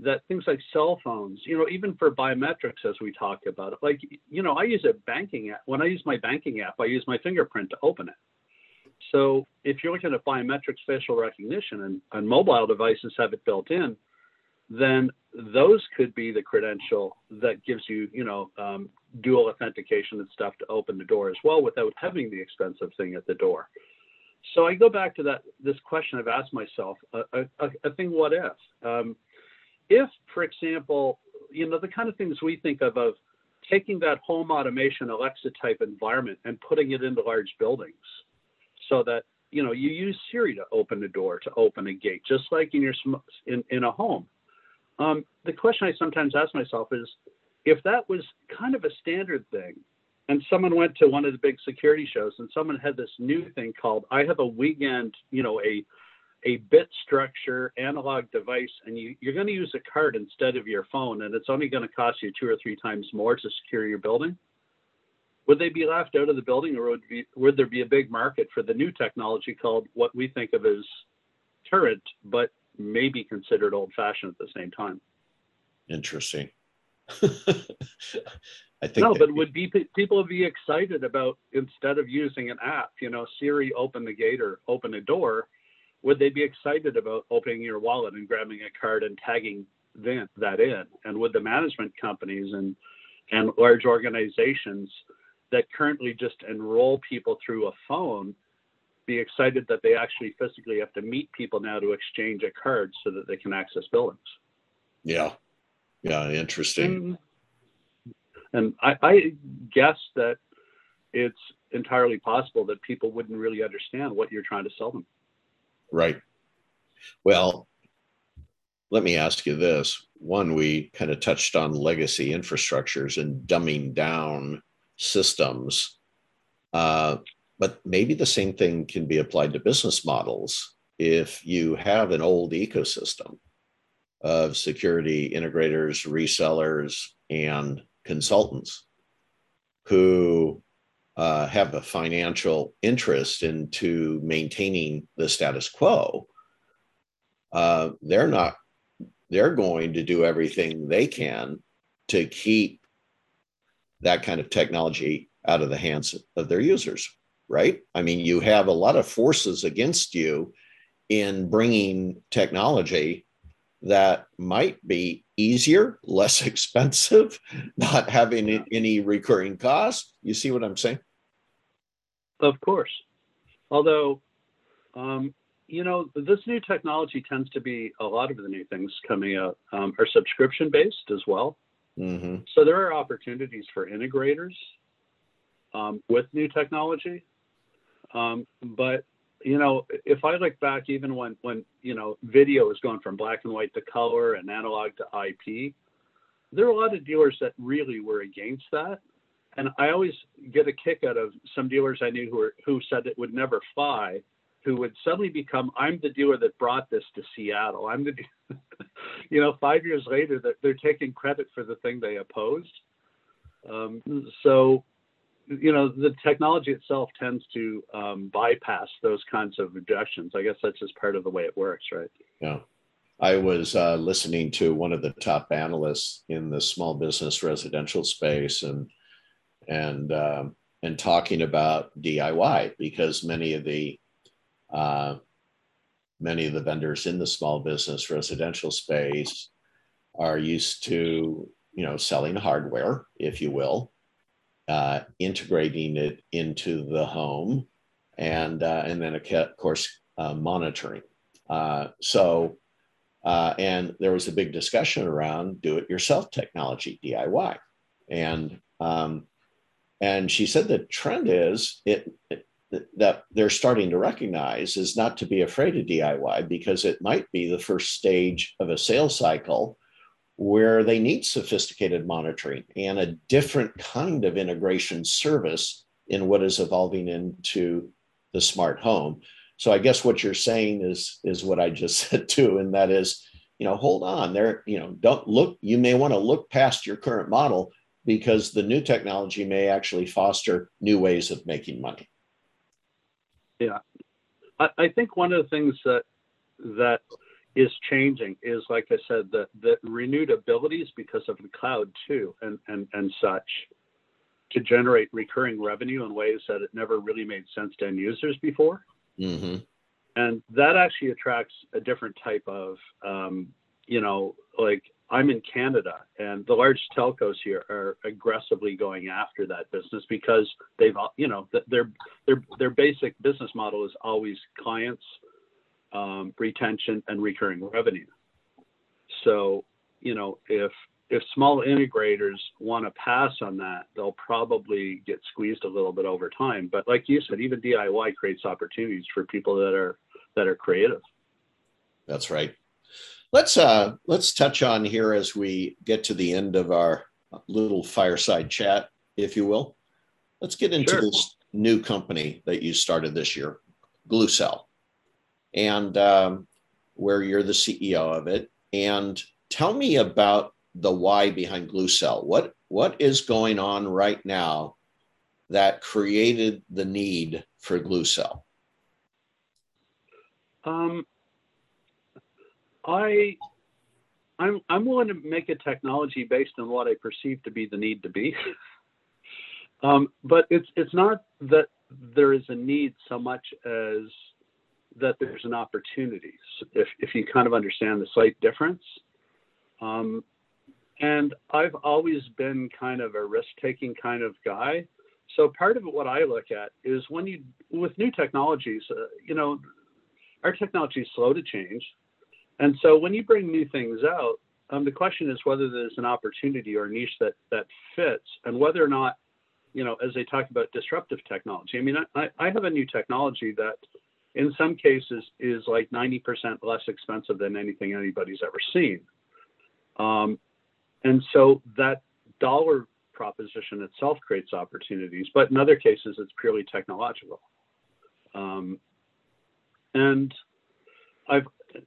that 0.00 0.22
things 0.28 0.44
like 0.46 0.58
cell 0.72 0.98
phones, 1.04 1.40
you 1.44 1.58
know, 1.58 1.68
even 1.68 1.94
for 1.94 2.10
biometrics, 2.10 2.88
as 2.88 2.94
we 3.00 3.12
talk 3.12 3.40
about 3.46 3.72
it, 3.72 3.78
like, 3.82 4.00
you 4.28 4.42
know, 4.42 4.54
I 4.54 4.64
use 4.64 4.84
a 4.88 4.94
banking 5.06 5.50
app. 5.50 5.62
When 5.66 5.82
I 5.82 5.86
use 5.86 6.02
my 6.06 6.16
banking 6.16 6.60
app, 6.60 6.74
I 6.80 6.86
use 6.86 7.04
my 7.06 7.18
fingerprint 7.18 7.70
to 7.70 7.76
open 7.82 8.08
it. 8.08 8.14
So 9.12 9.46
if 9.64 9.82
you're 9.82 9.92
looking 9.92 10.14
at 10.14 10.24
biometrics, 10.24 10.78
facial 10.86 11.16
recognition, 11.16 11.82
and, 11.82 12.00
and 12.12 12.28
mobile 12.28 12.66
devices 12.66 13.12
have 13.18 13.32
it 13.32 13.44
built 13.44 13.70
in, 13.70 13.96
then 14.68 15.10
those 15.34 15.82
could 15.96 16.14
be 16.14 16.32
the 16.32 16.42
credential 16.42 17.16
that 17.30 17.64
gives 17.64 17.82
you, 17.88 18.08
you 18.12 18.24
know, 18.24 18.50
um, 18.58 18.88
dual 19.22 19.48
authentication 19.48 20.18
and 20.18 20.28
stuff 20.32 20.54
to 20.58 20.66
open 20.68 20.98
the 20.98 21.04
door 21.04 21.30
as 21.30 21.36
well 21.44 21.62
without 21.62 21.92
having 21.96 22.30
the 22.30 22.40
expensive 22.40 22.90
thing 22.96 23.14
at 23.14 23.26
the 23.26 23.34
door. 23.34 23.68
So 24.54 24.66
I 24.66 24.74
go 24.74 24.88
back 24.88 25.14
to 25.16 25.22
that 25.24 25.42
this 25.62 25.76
question 25.84 26.18
I've 26.18 26.28
asked 26.28 26.52
myself: 26.52 26.96
a, 27.12 27.42
a, 27.60 27.70
a 27.84 27.90
thing, 27.94 28.10
what 28.10 28.32
if? 28.32 28.52
Um, 28.84 29.16
if, 29.88 30.08
for 30.32 30.42
example, 30.42 31.18
you 31.50 31.68
know, 31.68 31.78
the 31.78 31.88
kind 31.88 32.08
of 32.08 32.16
things 32.16 32.40
we 32.42 32.56
think 32.56 32.80
of 32.80 32.96
of 32.96 33.14
taking 33.70 33.98
that 34.00 34.18
home 34.26 34.50
automation 34.50 35.10
Alexa 35.10 35.50
type 35.60 35.78
environment 35.80 36.38
and 36.44 36.58
putting 36.60 36.92
it 36.92 37.02
into 37.02 37.22
large 37.22 37.54
buildings 37.58 37.94
so 38.88 39.02
that 39.04 39.24
you 39.50 39.62
know 39.62 39.72
you 39.72 39.90
use 39.90 40.18
Siri 40.30 40.54
to 40.54 40.64
open 40.72 41.02
a 41.04 41.08
door 41.08 41.38
to 41.40 41.50
open 41.56 41.86
a 41.88 41.92
gate 41.92 42.22
just 42.26 42.44
like 42.50 42.74
in 42.74 42.82
your 42.82 42.94
in, 43.46 43.62
in 43.70 43.84
a 43.84 43.92
home 43.92 44.26
um, 45.00 45.24
the 45.44 45.52
question 45.52 45.88
I 45.88 45.92
sometimes 45.98 46.34
ask 46.36 46.54
myself 46.54 46.88
is 46.92 47.08
if 47.64 47.82
that 47.82 48.08
was 48.08 48.20
kind 48.56 48.74
of 48.74 48.84
a 48.84 48.90
standard 49.00 49.44
thing 49.50 49.74
and 50.28 50.42
someone 50.48 50.76
went 50.76 50.96
to 50.98 51.08
one 51.08 51.24
of 51.24 51.32
the 51.32 51.38
big 51.38 51.56
security 51.64 52.08
shows 52.12 52.32
and 52.38 52.48
someone 52.54 52.78
had 52.78 52.96
this 52.96 53.10
new 53.18 53.50
thing 53.54 53.72
called 53.80 54.04
I 54.10 54.24
have 54.24 54.38
a 54.38 54.46
Wiegand 54.46 55.14
you 55.30 55.42
know 55.42 55.60
a 55.62 55.84
a 56.44 56.56
bit 56.70 56.88
structure 57.04 57.72
analog 57.76 58.30
device 58.30 58.70
and 58.86 58.96
you, 58.96 59.14
you're 59.20 59.34
going 59.34 59.46
to 59.46 59.52
use 59.52 59.72
a 59.74 59.90
card 59.92 60.16
instead 60.16 60.56
of 60.56 60.66
your 60.66 60.86
phone 60.90 61.22
and 61.22 61.34
it's 61.34 61.48
only 61.48 61.68
going 61.68 61.86
to 61.86 61.94
cost 61.94 62.22
you 62.22 62.32
two 62.38 62.48
or 62.48 62.56
three 62.62 62.76
times 62.76 63.06
more 63.12 63.36
to 63.36 63.48
secure 63.62 63.86
your 63.86 63.98
building 63.98 64.36
would 65.46 65.58
they 65.58 65.68
be 65.68 65.86
left 65.86 66.14
out 66.16 66.28
of 66.28 66.36
the 66.36 66.42
building 66.42 66.76
or 66.76 66.90
would, 66.90 67.02
be, 67.08 67.26
would 67.34 67.56
there 67.56 67.66
be 67.66 67.80
a 67.80 67.86
big 67.86 68.10
market 68.10 68.48
for 68.54 68.62
the 68.62 68.72
new 68.72 68.92
technology 68.92 69.54
called 69.54 69.86
what 69.94 70.14
we 70.14 70.28
think 70.28 70.52
of 70.52 70.64
as 70.64 70.84
current 71.68 72.02
but 72.24 72.50
may 72.80 73.08
be 73.08 73.24
considered 73.24 73.74
old 73.74 73.92
fashioned 73.94 74.32
at 74.32 74.38
the 74.38 74.52
same 74.56 74.70
time 74.70 75.00
interesting 75.88 76.48
I 78.82 78.86
think 78.86 79.04
no, 79.04 79.14
but 79.14 79.32
would 79.32 79.52
be 79.52 79.70
people 79.94 80.16
would 80.16 80.28
be 80.28 80.44
excited 80.44 81.04
about 81.04 81.38
instead 81.52 81.98
of 81.98 82.08
using 82.08 82.50
an 82.50 82.56
app, 82.64 82.92
you 83.00 83.10
know, 83.10 83.26
Siri 83.38 83.72
open 83.74 84.04
the 84.04 84.14
gate 84.14 84.40
or 84.40 84.60
open 84.68 84.94
a 84.94 85.00
door, 85.00 85.48
would 86.02 86.18
they 86.18 86.30
be 86.30 86.42
excited 86.42 86.96
about 86.96 87.26
opening 87.30 87.60
your 87.60 87.78
wallet 87.78 88.14
and 88.14 88.26
grabbing 88.26 88.60
a 88.62 88.80
card 88.80 89.02
and 89.02 89.18
tagging 89.24 89.66
then 89.94 90.26
that 90.38 90.60
in? 90.60 90.84
And 91.04 91.18
would 91.18 91.34
the 91.34 91.40
management 91.40 91.92
companies 92.00 92.54
and 92.54 92.74
and 93.32 93.50
large 93.58 93.84
organizations 93.84 94.90
that 95.52 95.70
currently 95.76 96.14
just 96.18 96.36
enroll 96.48 97.00
people 97.08 97.38
through 97.44 97.68
a 97.68 97.72
phone 97.86 98.34
be 99.10 99.18
excited 99.18 99.66
that 99.68 99.80
they 99.82 99.94
actually 99.96 100.34
physically 100.38 100.78
have 100.78 100.92
to 100.92 101.02
meet 101.02 101.30
people 101.32 101.58
now 101.58 101.80
to 101.80 101.92
exchange 101.92 102.42
a 102.44 102.50
card 102.62 102.92
so 103.02 103.10
that 103.10 103.26
they 103.26 103.36
can 103.36 103.52
access 103.52 103.82
buildings. 103.90 104.18
Yeah. 105.02 105.32
Yeah. 106.02 106.30
Interesting. 106.30 107.18
And, 108.04 108.14
and 108.52 108.74
I, 108.80 108.92
I 109.02 109.32
guess 109.74 109.96
that 110.14 110.36
it's 111.12 111.38
entirely 111.72 112.18
possible 112.18 112.64
that 112.66 112.80
people 112.82 113.10
wouldn't 113.10 113.36
really 113.36 113.62
understand 113.64 114.12
what 114.12 114.30
you're 114.30 114.48
trying 114.50 114.64
to 114.64 114.70
sell 114.78 114.92
them. 114.92 115.06
Right. 115.90 116.20
Well, 117.24 117.66
let 118.90 119.02
me 119.02 119.16
ask 119.16 119.44
you 119.46 119.56
this. 119.56 120.06
One, 120.18 120.54
we 120.54 120.90
kind 120.92 121.10
of 121.10 121.18
touched 121.18 121.56
on 121.56 121.72
legacy 121.72 122.30
infrastructures 122.30 123.20
and 123.20 123.46
dumbing 123.46 123.94
down 123.94 124.62
systems. 124.96 125.98
Uh, 126.72 127.16
but 127.60 127.78
maybe 127.84 128.14
the 128.14 128.26
same 128.26 128.54
thing 128.54 128.86
can 128.86 129.06
be 129.06 129.18
applied 129.18 129.52
to 129.52 129.60
business 129.60 130.04
models. 130.04 130.76
If 130.98 131.46
you 131.46 131.76
have 131.76 132.10
an 132.10 132.22
old 132.22 132.52
ecosystem 132.52 133.38
of 134.22 134.56
security 134.56 135.30
integrators, 135.30 136.06
resellers, 136.06 137.06
and 137.28 137.82
consultants 138.04 138.86
who 139.86 140.62
uh, 141.16 141.46
have 141.48 141.74
a 141.74 141.82
financial 141.82 142.74
interest 142.80 143.42
into 143.42 144.20
maintaining 144.24 145.06
the 145.18 145.28
status 145.28 145.68
quo, 145.68 146.26
uh, 147.52 147.90
they're 148.00 148.28
not 148.28 148.56
they're 149.28 149.54
going 149.54 149.92
to 149.92 150.02
do 150.02 150.24
everything 150.24 150.88
they 150.88 151.06
can 151.06 151.62
to 152.08 152.26
keep 152.26 152.80
that 154.00 154.22
kind 154.22 154.40
of 154.40 154.50
technology 154.50 155.30
out 155.46 155.62
of 155.62 155.70
the 155.70 155.76
hands 155.76 156.16
of 156.36 156.48
their 156.48 156.60
users, 156.60 157.08
right? 157.50 157.80
I 157.94 158.02
mean, 158.02 158.20
you 158.20 158.40
have 158.40 158.68
a 158.68 158.72
lot 158.72 158.96
of 158.96 159.06
forces 159.06 159.64
against 159.64 160.14
you 160.14 160.54
in 161.10 161.50
bringing 161.50 162.22
technology 162.30 163.26
that 163.82 164.26
might 164.38 164.86
be 164.86 165.24
easier, 165.36 165.98
less 166.04 166.46
expensive, 166.46 167.38
not 167.76 168.08
having 168.08 168.64
any 168.72 169.00
recurring 169.00 169.58
costs. 169.58 170.14
You 170.22 170.32
see 170.32 170.50
what 170.50 170.64
I'm 170.64 170.76
saying? 170.76 171.00
Of 172.38 172.58
course. 172.60 172.90
Although 173.70 174.22
um, 174.94 175.34
you 175.70 175.84
know, 175.84 176.10
this 176.14 176.40
new 176.46 176.60
technology 176.60 177.22
tends 177.28 177.48
to 177.50 177.60
be 177.60 177.92
a 178.00 178.04
lot 178.04 178.30
of 178.30 178.36
the 178.36 178.48
new 178.48 178.64
things 178.64 178.92
coming 179.06 179.36
out 179.36 179.56
um, 179.72 179.94
are 179.98 180.06
subscription 180.06 180.68
based 180.70 181.10
as 181.12 181.20
well. 181.26 181.56
Mm-hmm. 181.98 182.42
So 182.54 182.64
there 182.64 182.84
are 182.86 182.92
opportunities 182.92 183.64
for 183.72 183.88
integrators 183.88 184.54
um, 185.72 186.02
with 186.08 186.26
new 186.32 186.48
technology. 186.48 187.24
Um, 188.14 188.46
but 188.62 189.04
you 189.42 189.58
know, 189.58 189.86
if 190.04 190.24
I 190.24 190.36
look 190.36 190.58
back, 190.60 190.84
even 190.88 191.14
when 191.16 191.36
when 191.42 191.64
you 191.82 191.94
know 191.94 192.18
video 192.22 192.70
is 192.70 192.78
going 192.80 193.00
from 193.00 193.16
black 193.16 193.40
and 193.44 193.52
white 193.52 193.72
to 193.74 193.80
color 193.80 194.34
and 194.34 194.50
analog 194.50 194.90
to 194.96 195.04
IP, 195.28 195.74
there 196.52 196.66
are 196.66 196.70
a 196.70 196.76
lot 196.76 196.94
of 196.94 197.06
dealers 197.06 197.36
that 197.40 197.54
really 197.58 198.00
were 198.00 198.20
against 198.20 198.64
that. 198.72 199.00
And 199.56 199.68
I 199.78 199.90
always 199.90 200.12
get 200.52 200.68
a 200.68 200.72
kick 200.72 201.02
out 201.08 201.16
of 201.16 201.32
some 201.54 201.68
dealers 201.68 202.00
I 202.02 202.10
knew 202.10 202.30
who 202.30 202.36
were, 202.36 202.54
who 202.64 202.80
said 202.88 203.06
it 203.06 203.18
would 203.18 203.34
never 203.34 203.60
fly 203.74 204.20
who 204.64 204.76
would 204.76 204.94
suddenly 205.04 205.28
become 205.28 205.70
i'm 205.76 205.98
the 206.02 206.10
dealer 206.10 206.36
that 206.36 206.56
brought 206.58 206.88
this 206.90 207.04
to 207.14 207.22
seattle 207.34 207.86
i'm 207.88 208.04
the 208.04 208.12
you 209.30 209.40
know 209.40 209.56
five 209.60 209.84
years 209.84 210.04
later 210.06 210.38
that 210.38 210.54
they're 210.62 210.74
taking 210.74 211.12
credit 211.12 211.48
for 211.54 211.64
the 211.64 211.76
thing 211.76 212.00
they 212.00 212.16
opposed 212.16 212.72
um, 213.68 214.02
so 214.42 214.82
you 215.50 215.72
know 215.72 215.88
the 215.88 216.14
technology 216.22 216.72
itself 216.72 217.10
tends 217.18 217.44
to 217.54 217.82
um, 217.92 218.30
bypass 218.32 218.88
those 219.02 219.22
kinds 219.30 219.58
of 219.58 219.76
objections. 219.76 220.32
I 220.34 220.42
guess 220.42 220.56
that's 220.62 220.78
just 220.78 220.96
part 220.96 221.16
of 221.16 221.24
the 221.24 221.30
way 221.30 221.42
it 221.42 221.56
works 221.56 221.84
right? 221.92 222.10
Yeah. 222.40 222.60
I 223.22 223.36
was 223.36 223.76
uh, 223.76 223.96
listening 223.96 224.50
to 224.52 224.74
one 224.74 224.94
of 224.94 225.02
the 225.02 225.12
top 225.20 225.48
analysts 225.50 226.24
in 226.30 226.48
the 226.48 226.60
small 226.60 226.94
business 226.94 227.42
residential 227.42 228.02
space 228.02 228.62
and 228.62 228.88
and 229.68 230.12
um, 230.12 230.56
and 230.82 230.98
talking 230.98 231.42
about 231.42 231.90
diy 232.00 232.72
because 232.78 233.22
many 233.22 233.52
of 233.54 233.64
the 233.64 233.98
uh, 234.72 235.16
many 236.20 236.46
of 236.46 236.52
the 236.52 236.62
vendors 236.62 237.06
in 237.06 237.18
the 237.18 237.26
small 237.26 237.60
business 237.60 238.10
residential 238.10 238.70
space 238.70 239.50
are 240.18 240.38
used 240.38 240.84
to, 240.84 241.48
you 241.72 241.84
know, 241.84 241.96
selling 241.96 242.36
hardware, 242.36 243.06
if 243.16 243.40
you 243.40 243.50
will, 243.50 243.92
uh, 244.70 245.02
integrating 245.18 245.96
it 245.96 246.22
into 246.30 246.86
the 246.88 247.04
home, 247.04 247.66
and 248.16 248.62
uh, 248.62 248.82
and 248.86 249.02
then 249.02 249.16
of 249.16 249.56
course 249.56 249.88
uh, 250.16 250.32
monitoring. 250.32 251.02
Uh, 251.48 251.88
so, 252.00 252.56
uh, 253.24 253.52
and 253.58 253.96
there 253.98 254.12
was 254.12 254.28
a 254.28 254.32
big 254.32 254.52
discussion 254.52 255.08
around 255.08 255.60
do-it-yourself 255.60 256.30
technology 256.30 257.00
DIY, 257.04 257.56
and 258.08 258.60
um, 258.78 259.26
and 260.00 260.30
she 260.30 260.46
said 260.46 260.68
the 260.68 260.78
trend 260.78 261.28
is 261.28 261.82
it, 261.84 262.08
it 262.30 262.46
that 262.96 263.24
they're 263.32 263.50
starting 263.50 263.90
to 263.90 263.98
recognize 263.98 264.76
is 264.76 264.96
not 264.96 265.16
to 265.16 265.26
be 265.26 265.40
afraid 265.42 265.76
of 265.76 265.86
DIY 265.86 266.48
because 266.48 266.84
it 266.84 267.02
might 267.02 267.26
be 267.32 267.50
the 267.50 267.58
first 267.58 267.94
stage 267.94 268.54
of 268.60 268.70
a 268.70 268.78
sales 268.78 269.18
cycle 269.18 269.76
where 270.40 270.82
they 270.82 270.98
need 270.98 271.22
sophisticated 271.22 272.06
monitoring 272.06 272.64
and 272.74 272.98
a 272.98 273.12
different 273.28 273.76
kind 273.76 274.24
of 274.24 274.38
integration 274.38 275.04
service 275.04 275.84
in 276.08 276.28
what 276.28 276.42
is 276.42 276.60
evolving 276.60 277.08
into 277.08 277.92
the 278.32 278.40
smart 278.40 278.80
home. 278.80 279.20
So 279.58 279.70
I 279.70 279.76
guess 279.76 280.02
what 280.02 280.22
you're 280.22 280.32
saying 280.32 280.80
is 280.80 281.18
is 281.24 281.44
what 281.44 281.60
I 281.60 281.68
just 281.68 281.98
said 282.08 282.30
too, 282.30 282.56
and 282.56 282.72
that 282.72 282.90
is, 282.90 283.22
you 283.58 283.66
know, 283.66 283.76
hold 283.76 284.02
on 284.02 284.32
there, 284.32 284.62
you 284.66 284.78
know, 284.78 284.92
don't 284.98 285.28
look, 285.28 285.58
you 285.60 285.76
may 285.76 285.92
want 285.92 286.14
to 286.14 286.18
look 286.18 286.48
past 286.48 286.86
your 286.86 286.96
current 286.96 287.28
model 287.28 287.70
because 288.06 288.50
the 288.50 288.62
new 288.62 288.80
technology 288.80 289.44
may 289.44 289.68
actually 289.68 290.06
foster 290.06 290.70
new 290.80 290.98
ways 290.98 291.30
of 291.30 291.44
making 291.44 291.82
money. 291.82 292.08
Yeah, 293.58 293.80
I, 294.58 294.70
I 294.78 294.88
think 294.88 295.18
one 295.18 295.34
of 295.34 295.42
the 295.42 295.50
things 295.50 295.78
that 295.84 296.04
that 296.78 297.02
is 297.56 297.70
changing 297.88 298.36
is, 298.42 298.62
like 298.68 298.86
I 298.90 298.98
said, 299.08 299.30
the 299.32 299.48
the 299.60 299.76
renewed 299.82 300.30
abilities 300.30 300.88
because 300.96 301.22
of 301.28 301.36
the 301.38 301.48
cloud 301.48 301.90
too, 302.06 302.34
and 302.42 302.58
and 302.68 302.86
and 302.92 303.12
such, 303.20 303.48
to 304.52 304.60
generate 304.60 305.08
recurring 305.12 305.60
revenue 305.60 306.04
in 306.04 306.14
ways 306.14 306.40
that 306.48 306.62
it 306.62 306.70
never 306.72 306.98
really 306.98 307.24
made 307.24 307.44
sense 307.54 307.74
to 307.78 307.86
end 307.86 307.98
users 307.98 308.36
before. 308.40 308.84
Mm-hmm. 309.18 309.56
And 310.16 310.42
that 310.50 310.76
actually 310.76 311.10
attracts 311.10 311.54
a 311.72 311.80
different 311.80 312.16
type 312.22 312.42
of, 312.46 312.76
um, 313.06 313.48
you 313.86 314.00
know, 314.00 314.34
like 314.58 314.82
I'm 315.08 315.30
in 315.30 315.40
Canada, 315.52 316.00
and 316.18 316.46
the 316.46 316.54
large 316.54 316.80
telcos 316.96 317.34
here 317.42 317.64
are 317.68 317.96
aggressively 318.04 318.76
going 318.76 319.08
after 319.08 319.46
that 319.46 319.70
business 319.72 320.04
because 320.08 320.48
they've, 320.78 320.96
you 321.16 321.26
know, 321.26 321.48
their 321.68 321.90
their 322.26 322.42
their 322.58 322.70
basic 322.70 323.14
business 323.20 323.50
model 323.54 323.84
is 323.84 323.92
always 324.02 324.36
clients, 324.58 325.02
um, 325.92 326.32
retention, 326.38 327.02
and 327.08 327.22
recurring 327.22 327.64
revenue. 327.64 328.06
So, 329.24 329.64
you 330.00 330.14
know, 330.14 330.38
if 330.48 330.72
if 331.10 331.22
small 331.34 331.62
integrators 331.64 332.38
want 332.60 332.84
to 332.84 332.92
pass 332.92 333.32
on 333.42 333.56
that, 333.56 333.86
they'll 333.96 334.12
probably 334.12 335.02
get 335.06 335.20
squeezed 335.32 335.64
a 335.64 335.68
little 335.68 335.92
bit 335.92 336.04
over 336.04 336.30
time. 336.30 336.68
But 336.70 336.86
like 336.86 337.08
you 337.08 337.20
said, 337.20 337.40
even 337.40 337.60
DIY 337.60 338.14
creates 338.14 338.44
opportunities 338.44 339.04
for 339.12 339.24
people 339.24 339.56
that 339.56 339.74
are 339.74 339.98
that 340.36 340.46
are 340.46 340.54
creative. 340.54 341.00
That's 342.06 342.30
right. 342.30 342.54
Let's 343.32 343.56
uh, 343.56 343.96
let's 344.06 344.32
touch 344.32 344.62
on 344.62 344.84
here 344.84 345.12
as 345.12 345.36
we 345.36 345.76
get 345.84 346.04
to 346.04 346.14
the 346.14 346.32
end 346.32 346.56
of 346.56 346.70
our 346.70 347.04
little 347.48 347.82
fireside 347.82 348.50
chat, 348.50 348.90
if 349.16 349.36
you 349.36 349.46
will. 349.46 349.76
Let's 350.40 350.56
get 350.56 350.72
into 350.72 350.92
sure. 350.92 351.00
this 351.02 351.36
new 351.52 351.80
company 351.80 352.42
that 352.46 352.62
you 352.62 352.72
started 352.72 353.14
this 353.14 353.36
year, 353.36 353.58
Gloocel, 354.08 354.62
and 355.54 355.96
um, 355.96 356.46
where 356.94 357.22
you're 357.22 357.42
the 357.42 357.52
CEO 357.52 358.16
of 358.16 358.26
it. 358.26 358.50
And 358.72 359.20
tell 359.48 359.74
me 359.74 359.96
about 359.96 360.54
the 360.74 360.92
why 360.92 361.30
behind 361.30 361.70
Gloocel. 361.70 362.24
What 362.24 362.54
what 362.68 363.00
is 363.00 363.22
going 363.22 363.58
on 363.58 363.88
right 363.88 364.24
now 364.24 364.76
that 365.48 365.80
created 365.80 366.62
the 366.70 366.84
need 366.84 367.44
for 367.58 367.80
Gloocel? 367.80 368.42
Um, 370.64 371.04
I 372.86 373.36
I'm 374.38 374.60
I'm 374.68 374.84
willing 374.84 375.08
to 375.08 375.14
make 375.14 375.48
a 375.48 375.56
technology 375.56 376.24
based 376.24 376.52
on 376.58 376.68
what 376.68 376.86
I 376.86 376.94
perceive 376.94 377.42
to 377.42 377.50
be 377.50 377.66
the 377.66 377.76
need 377.76 378.02
to 378.04 378.08
be. 378.08 378.34
um, 379.82 380.08
but 380.22 380.46
it's 380.50 380.68
it's 380.76 380.94
not 380.94 381.24
that 381.40 381.66
there 382.14 382.32
is 382.32 382.44
a 382.48 382.54
need 382.54 382.94
so 383.08 383.18
much 383.18 383.44
as 383.66 384.02
that 384.98 385.16
there's 385.20 385.44
an 385.44 385.54
opportunity. 385.54 386.34
If 386.72 386.88
if 386.98 387.14
you 387.14 387.24
kind 387.24 387.46
of 387.46 387.54
understand 387.54 388.00
the 388.00 388.06
slight 388.14 388.36
difference. 388.40 388.82
Um, 389.80 390.24
and 391.00 391.34
I've 391.50 391.74
always 391.76 392.22
been 392.36 392.68
kind 392.78 393.00
of 393.00 393.14
a 393.14 393.24
risk 393.24 393.48
taking 393.62 393.94
kind 393.94 394.22
of 394.22 394.34
guy. 394.44 394.84
so 395.36 395.52
part 395.58 395.76
of 395.76 395.84
what 395.84 396.06
I 396.06 396.24
look 396.24 396.50
at 396.50 396.72
is 396.84 397.02
when 397.08 397.26
you 397.26 397.42
with 397.70 397.96
new 397.98 398.10
technologies, 398.10 398.82
uh, 398.90 399.04
you 399.26 399.34
know, 399.34 399.60
our 400.44 400.52
technology 400.52 401.00
is 401.00 401.08
slow 401.14 401.32
to 401.32 401.42
change, 401.42 401.84
and 402.58 402.76
so 402.82 402.98
when 402.98 403.14
you 403.14 403.22
bring 403.24 403.50
new 403.50 403.66
things 403.68 404.00
out, 404.04 404.34
um, 404.70 404.84
the 404.84 404.92
question 404.92 405.30
is 405.30 405.38
whether 405.44 405.70
there's 405.70 405.94
an 405.96 406.04
opportunity 406.04 406.76
or 406.76 406.88
niche 406.88 407.16
that 407.20 407.34
that 407.50 407.66
fits, 407.96 408.24
and 408.44 408.58
whether 408.58 408.84
or 408.84 408.88
not, 408.88 409.16
you 409.72 409.84
know, 409.84 409.96
as 410.04 410.12
they 410.14 410.24
talk 410.24 410.50
about 410.50 410.70
disruptive 410.72 411.18
technology. 411.28 411.78
I 411.78 411.82
mean, 411.82 411.96
I, 412.14 412.28
I 412.38 412.50
have 412.50 412.64
a 412.64 412.70
new 412.70 412.86
technology 412.86 413.52
that, 413.56 413.76
in 414.34 414.52
some 414.56 414.76
cases, 414.76 415.24
is 415.38 415.62
like 415.66 415.90
90% 415.90 416.22
less 416.62 416.82
expensive 416.88 417.38
than 417.38 417.56
anything 417.56 417.94
anybody's 417.94 418.40
ever 418.42 418.58
seen. 418.72 419.00
Um, 419.96 420.38
and 421.04 421.22
so 421.32 421.62
that 421.76 422.02
dollar 422.38 422.86
proposition 423.12 423.82
itself 423.82 424.18
creates 424.26 424.52
opportunities, 424.52 425.26
but 425.34 425.50
in 425.50 425.56
other 425.56 425.76
cases, 425.76 426.16
it's 426.18 426.32
purely 426.40 426.64
technological. 426.64 427.40
Um, 428.34 428.78
and 429.94 430.32
I've 431.28 431.46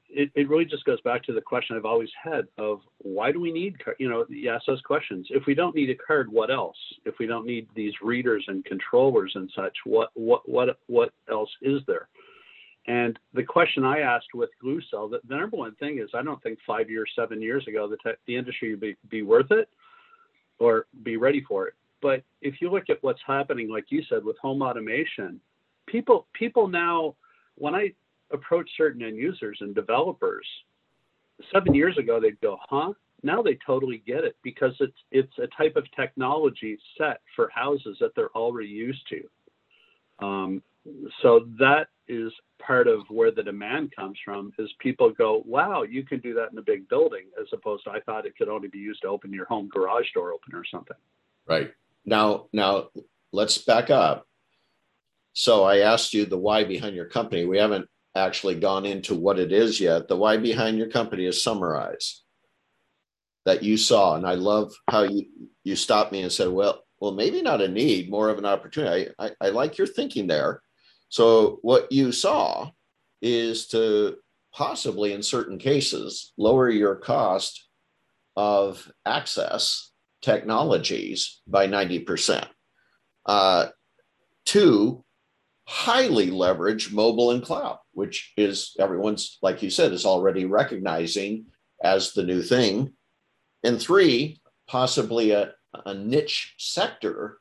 it, 0.09 0.31
it 0.35 0.49
really 0.49 0.65
just 0.65 0.85
goes 0.85 1.01
back 1.01 1.23
to 1.23 1.33
the 1.33 1.41
question 1.41 1.75
I've 1.75 1.85
always 1.85 2.09
had 2.21 2.47
of 2.57 2.81
why 2.99 3.31
do 3.31 3.39
we 3.39 3.51
need, 3.51 3.75
you 3.99 4.09
know, 4.09 4.25
you 4.29 4.49
ask 4.49 4.65
those 4.65 4.81
questions. 4.81 5.27
If 5.29 5.45
we 5.45 5.55
don't 5.55 5.75
need 5.75 5.89
a 5.89 5.95
card, 5.95 6.31
what 6.31 6.51
else? 6.51 6.77
If 7.05 7.15
we 7.19 7.25
don't 7.25 7.45
need 7.45 7.67
these 7.75 7.93
readers 8.01 8.45
and 8.47 8.63
controllers 8.65 9.33
and 9.35 9.51
such, 9.55 9.73
what, 9.85 10.09
what, 10.13 10.47
what, 10.47 10.77
what 10.87 11.11
else 11.29 11.49
is 11.61 11.81
there? 11.87 12.07
And 12.87 13.17
the 13.33 13.43
question 13.43 13.85
I 13.85 13.99
asked 13.99 14.33
with 14.33 14.49
Gloocel, 14.61 15.09
the, 15.09 15.19
the 15.27 15.37
number 15.37 15.55
one 15.55 15.75
thing 15.75 15.99
is 15.99 16.09
I 16.13 16.21
don't 16.21 16.41
think 16.43 16.59
five 16.67 16.89
years, 16.89 17.09
seven 17.15 17.41
years 17.41 17.65
ago, 17.67 17.87
the, 17.87 18.15
the 18.27 18.35
industry 18.35 18.71
would 18.71 18.81
be, 18.81 18.97
be 19.09 19.21
worth 19.21 19.51
it 19.51 19.69
or 20.59 20.87
be 21.03 21.15
ready 21.15 21.43
for 21.47 21.67
it. 21.67 21.75
But 22.01 22.23
if 22.41 22.55
you 22.59 22.69
look 22.69 22.89
at 22.89 23.01
what's 23.01 23.21
happening, 23.25 23.69
like 23.69 23.85
you 23.89 24.03
said, 24.09 24.25
with 24.25 24.37
home 24.37 24.61
automation, 24.61 25.39
people 25.87 26.27
people 26.33 26.67
now, 26.67 27.15
when 27.55 27.73
I 27.73 27.93
approach 28.31 28.69
certain 28.75 29.01
end 29.01 29.15
users 29.15 29.57
and 29.61 29.73
developers, 29.73 30.45
seven 31.53 31.73
years 31.73 31.97
ago 31.97 32.19
they'd 32.19 32.39
go, 32.41 32.57
"Huh?" 32.69 32.91
Now 33.23 33.41
they 33.41 33.57
totally 33.65 34.03
get 34.05 34.25
it 34.25 34.35
because 34.43 34.73
it's 34.81 34.97
it's 35.11 35.31
a 35.39 35.47
type 35.55 35.77
of 35.77 35.85
technology 35.95 36.77
set 36.97 37.21
for 37.37 37.49
houses 37.49 37.95
that 38.01 38.11
they're 38.15 38.35
already 38.35 38.67
used 38.67 39.07
to. 39.07 40.25
Um, 40.25 40.61
so 41.21 41.47
that 41.59 41.87
is 42.07 42.31
part 42.61 42.87
of 42.87 43.01
where 43.09 43.31
the 43.31 43.43
demand 43.43 43.93
comes 43.95 44.17
from 44.23 44.51
is 44.57 44.69
people 44.79 45.11
go 45.11 45.43
wow 45.45 45.83
you 45.83 46.03
can 46.03 46.19
do 46.19 46.33
that 46.33 46.51
in 46.51 46.57
a 46.57 46.61
big 46.61 46.87
building 46.89 47.25
as 47.39 47.47
opposed 47.53 47.83
to 47.83 47.89
i 47.89 47.99
thought 48.01 48.25
it 48.25 48.37
could 48.37 48.49
only 48.49 48.67
be 48.67 48.77
used 48.77 49.01
to 49.01 49.07
open 49.07 49.31
your 49.33 49.45
home 49.45 49.69
garage 49.69 50.11
door 50.13 50.31
opener 50.33 50.59
or 50.59 50.65
something. 50.65 50.97
Right. 51.47 51.73
Now 52.05 52.47
now 52.53 52.89
let's 53.31 53.57
back 53.57 53.89
up. 53.89 54.27
So 55.33 55.63
i 55.63 55.79
asked 55.79 56.13
you 56.13 56.25
the 56.25 56.37
why 56.37 56.63
behind 56.63 56.95
your 56.95 57.05
company. 57.05 57.45
We 57.45 57.57
haven't 57.57 57.87
actually 58.15 58.55
gone 58.55 58.85
into 58.85 59.15
what 59.15 59.39
it 59.39 59.51
is 59.51 59.79
yet. 59.79 60.07
The 60.07 60.17
why 60.17 60.37
behind 60.37 60.77
your 60.77 60.89
company 60.89 61.25
is 61.25 61.43
summarize 61.43 62.21
that 63.45 63.61
you 63.61 63.75
saw 63.75 64.15
and 64.15 64.25
i 64.25 64.35
love 64.35 64.71
how 64.89 65.03
you 65.03 65.25
you 65.65 65.75
stopped 65.75 66.13
me 66.13 66.21
and 66.21 66.31
said 66.31 66.47
well 66.47 66.81
well 67.01 67.11
maybe 67.11 67.41
not 67.41 67.61
a 67.61 67.67
need 67.67 68.09
more 68.09 68.29
of 68.29 68.37
an 68.37 68.45
opportunity. 68.45 69.11
I, 69.19 69.25
I, 69.25 69.31
I 69.41 69.49
like 69.49 69.77
your 69.77 69.87
thinking 69.87 70.27
there 70.27 70.61
so, 71.13 71.59
what 71.61 71.91
you 71.91 72.11
saw 72.11 72.71
is 73.21 73.67
to 73.67 74.15
possibly, 74.51 75.13
in 75.13 75.21
certain 75.21 75.59
cases, 75.59 76.33
lower 76.39 76.71
your 76.71 76.95
cost 76.95 77.67
of 78.35 78.91
access 79.05 79.91
technologies 80.23 81.43
by 81.45 81.67
90%. 81.67 82.47
Uh, 83.27 83.67
two, 84.43 85.05
highly 85.67 86.31
leverage 86.31 86.91
mobile 86.91 87.29
and 87.29 87.43
cloud, 87.43 87.77
which 87.91 88.33
is 88.35 88.75
everyone's, 88.79 89.37
like 89.43 89.61
you 89.61 89.69
said, 89.69 89.91
is 89.91 90.07
already 90.07 90.45
recognizing 90.45 91.45
as 91.83 92.13
the 92.13 92.23
new 92.23 92.41
thing. 92.41 92.91
And 93.63 93.79
three, 93.79 94.41
possibly 94.67 95.29
a, 95.29 95.51
a 95.85 95.93
niche 95.93 96.55
sector 96.57 97.37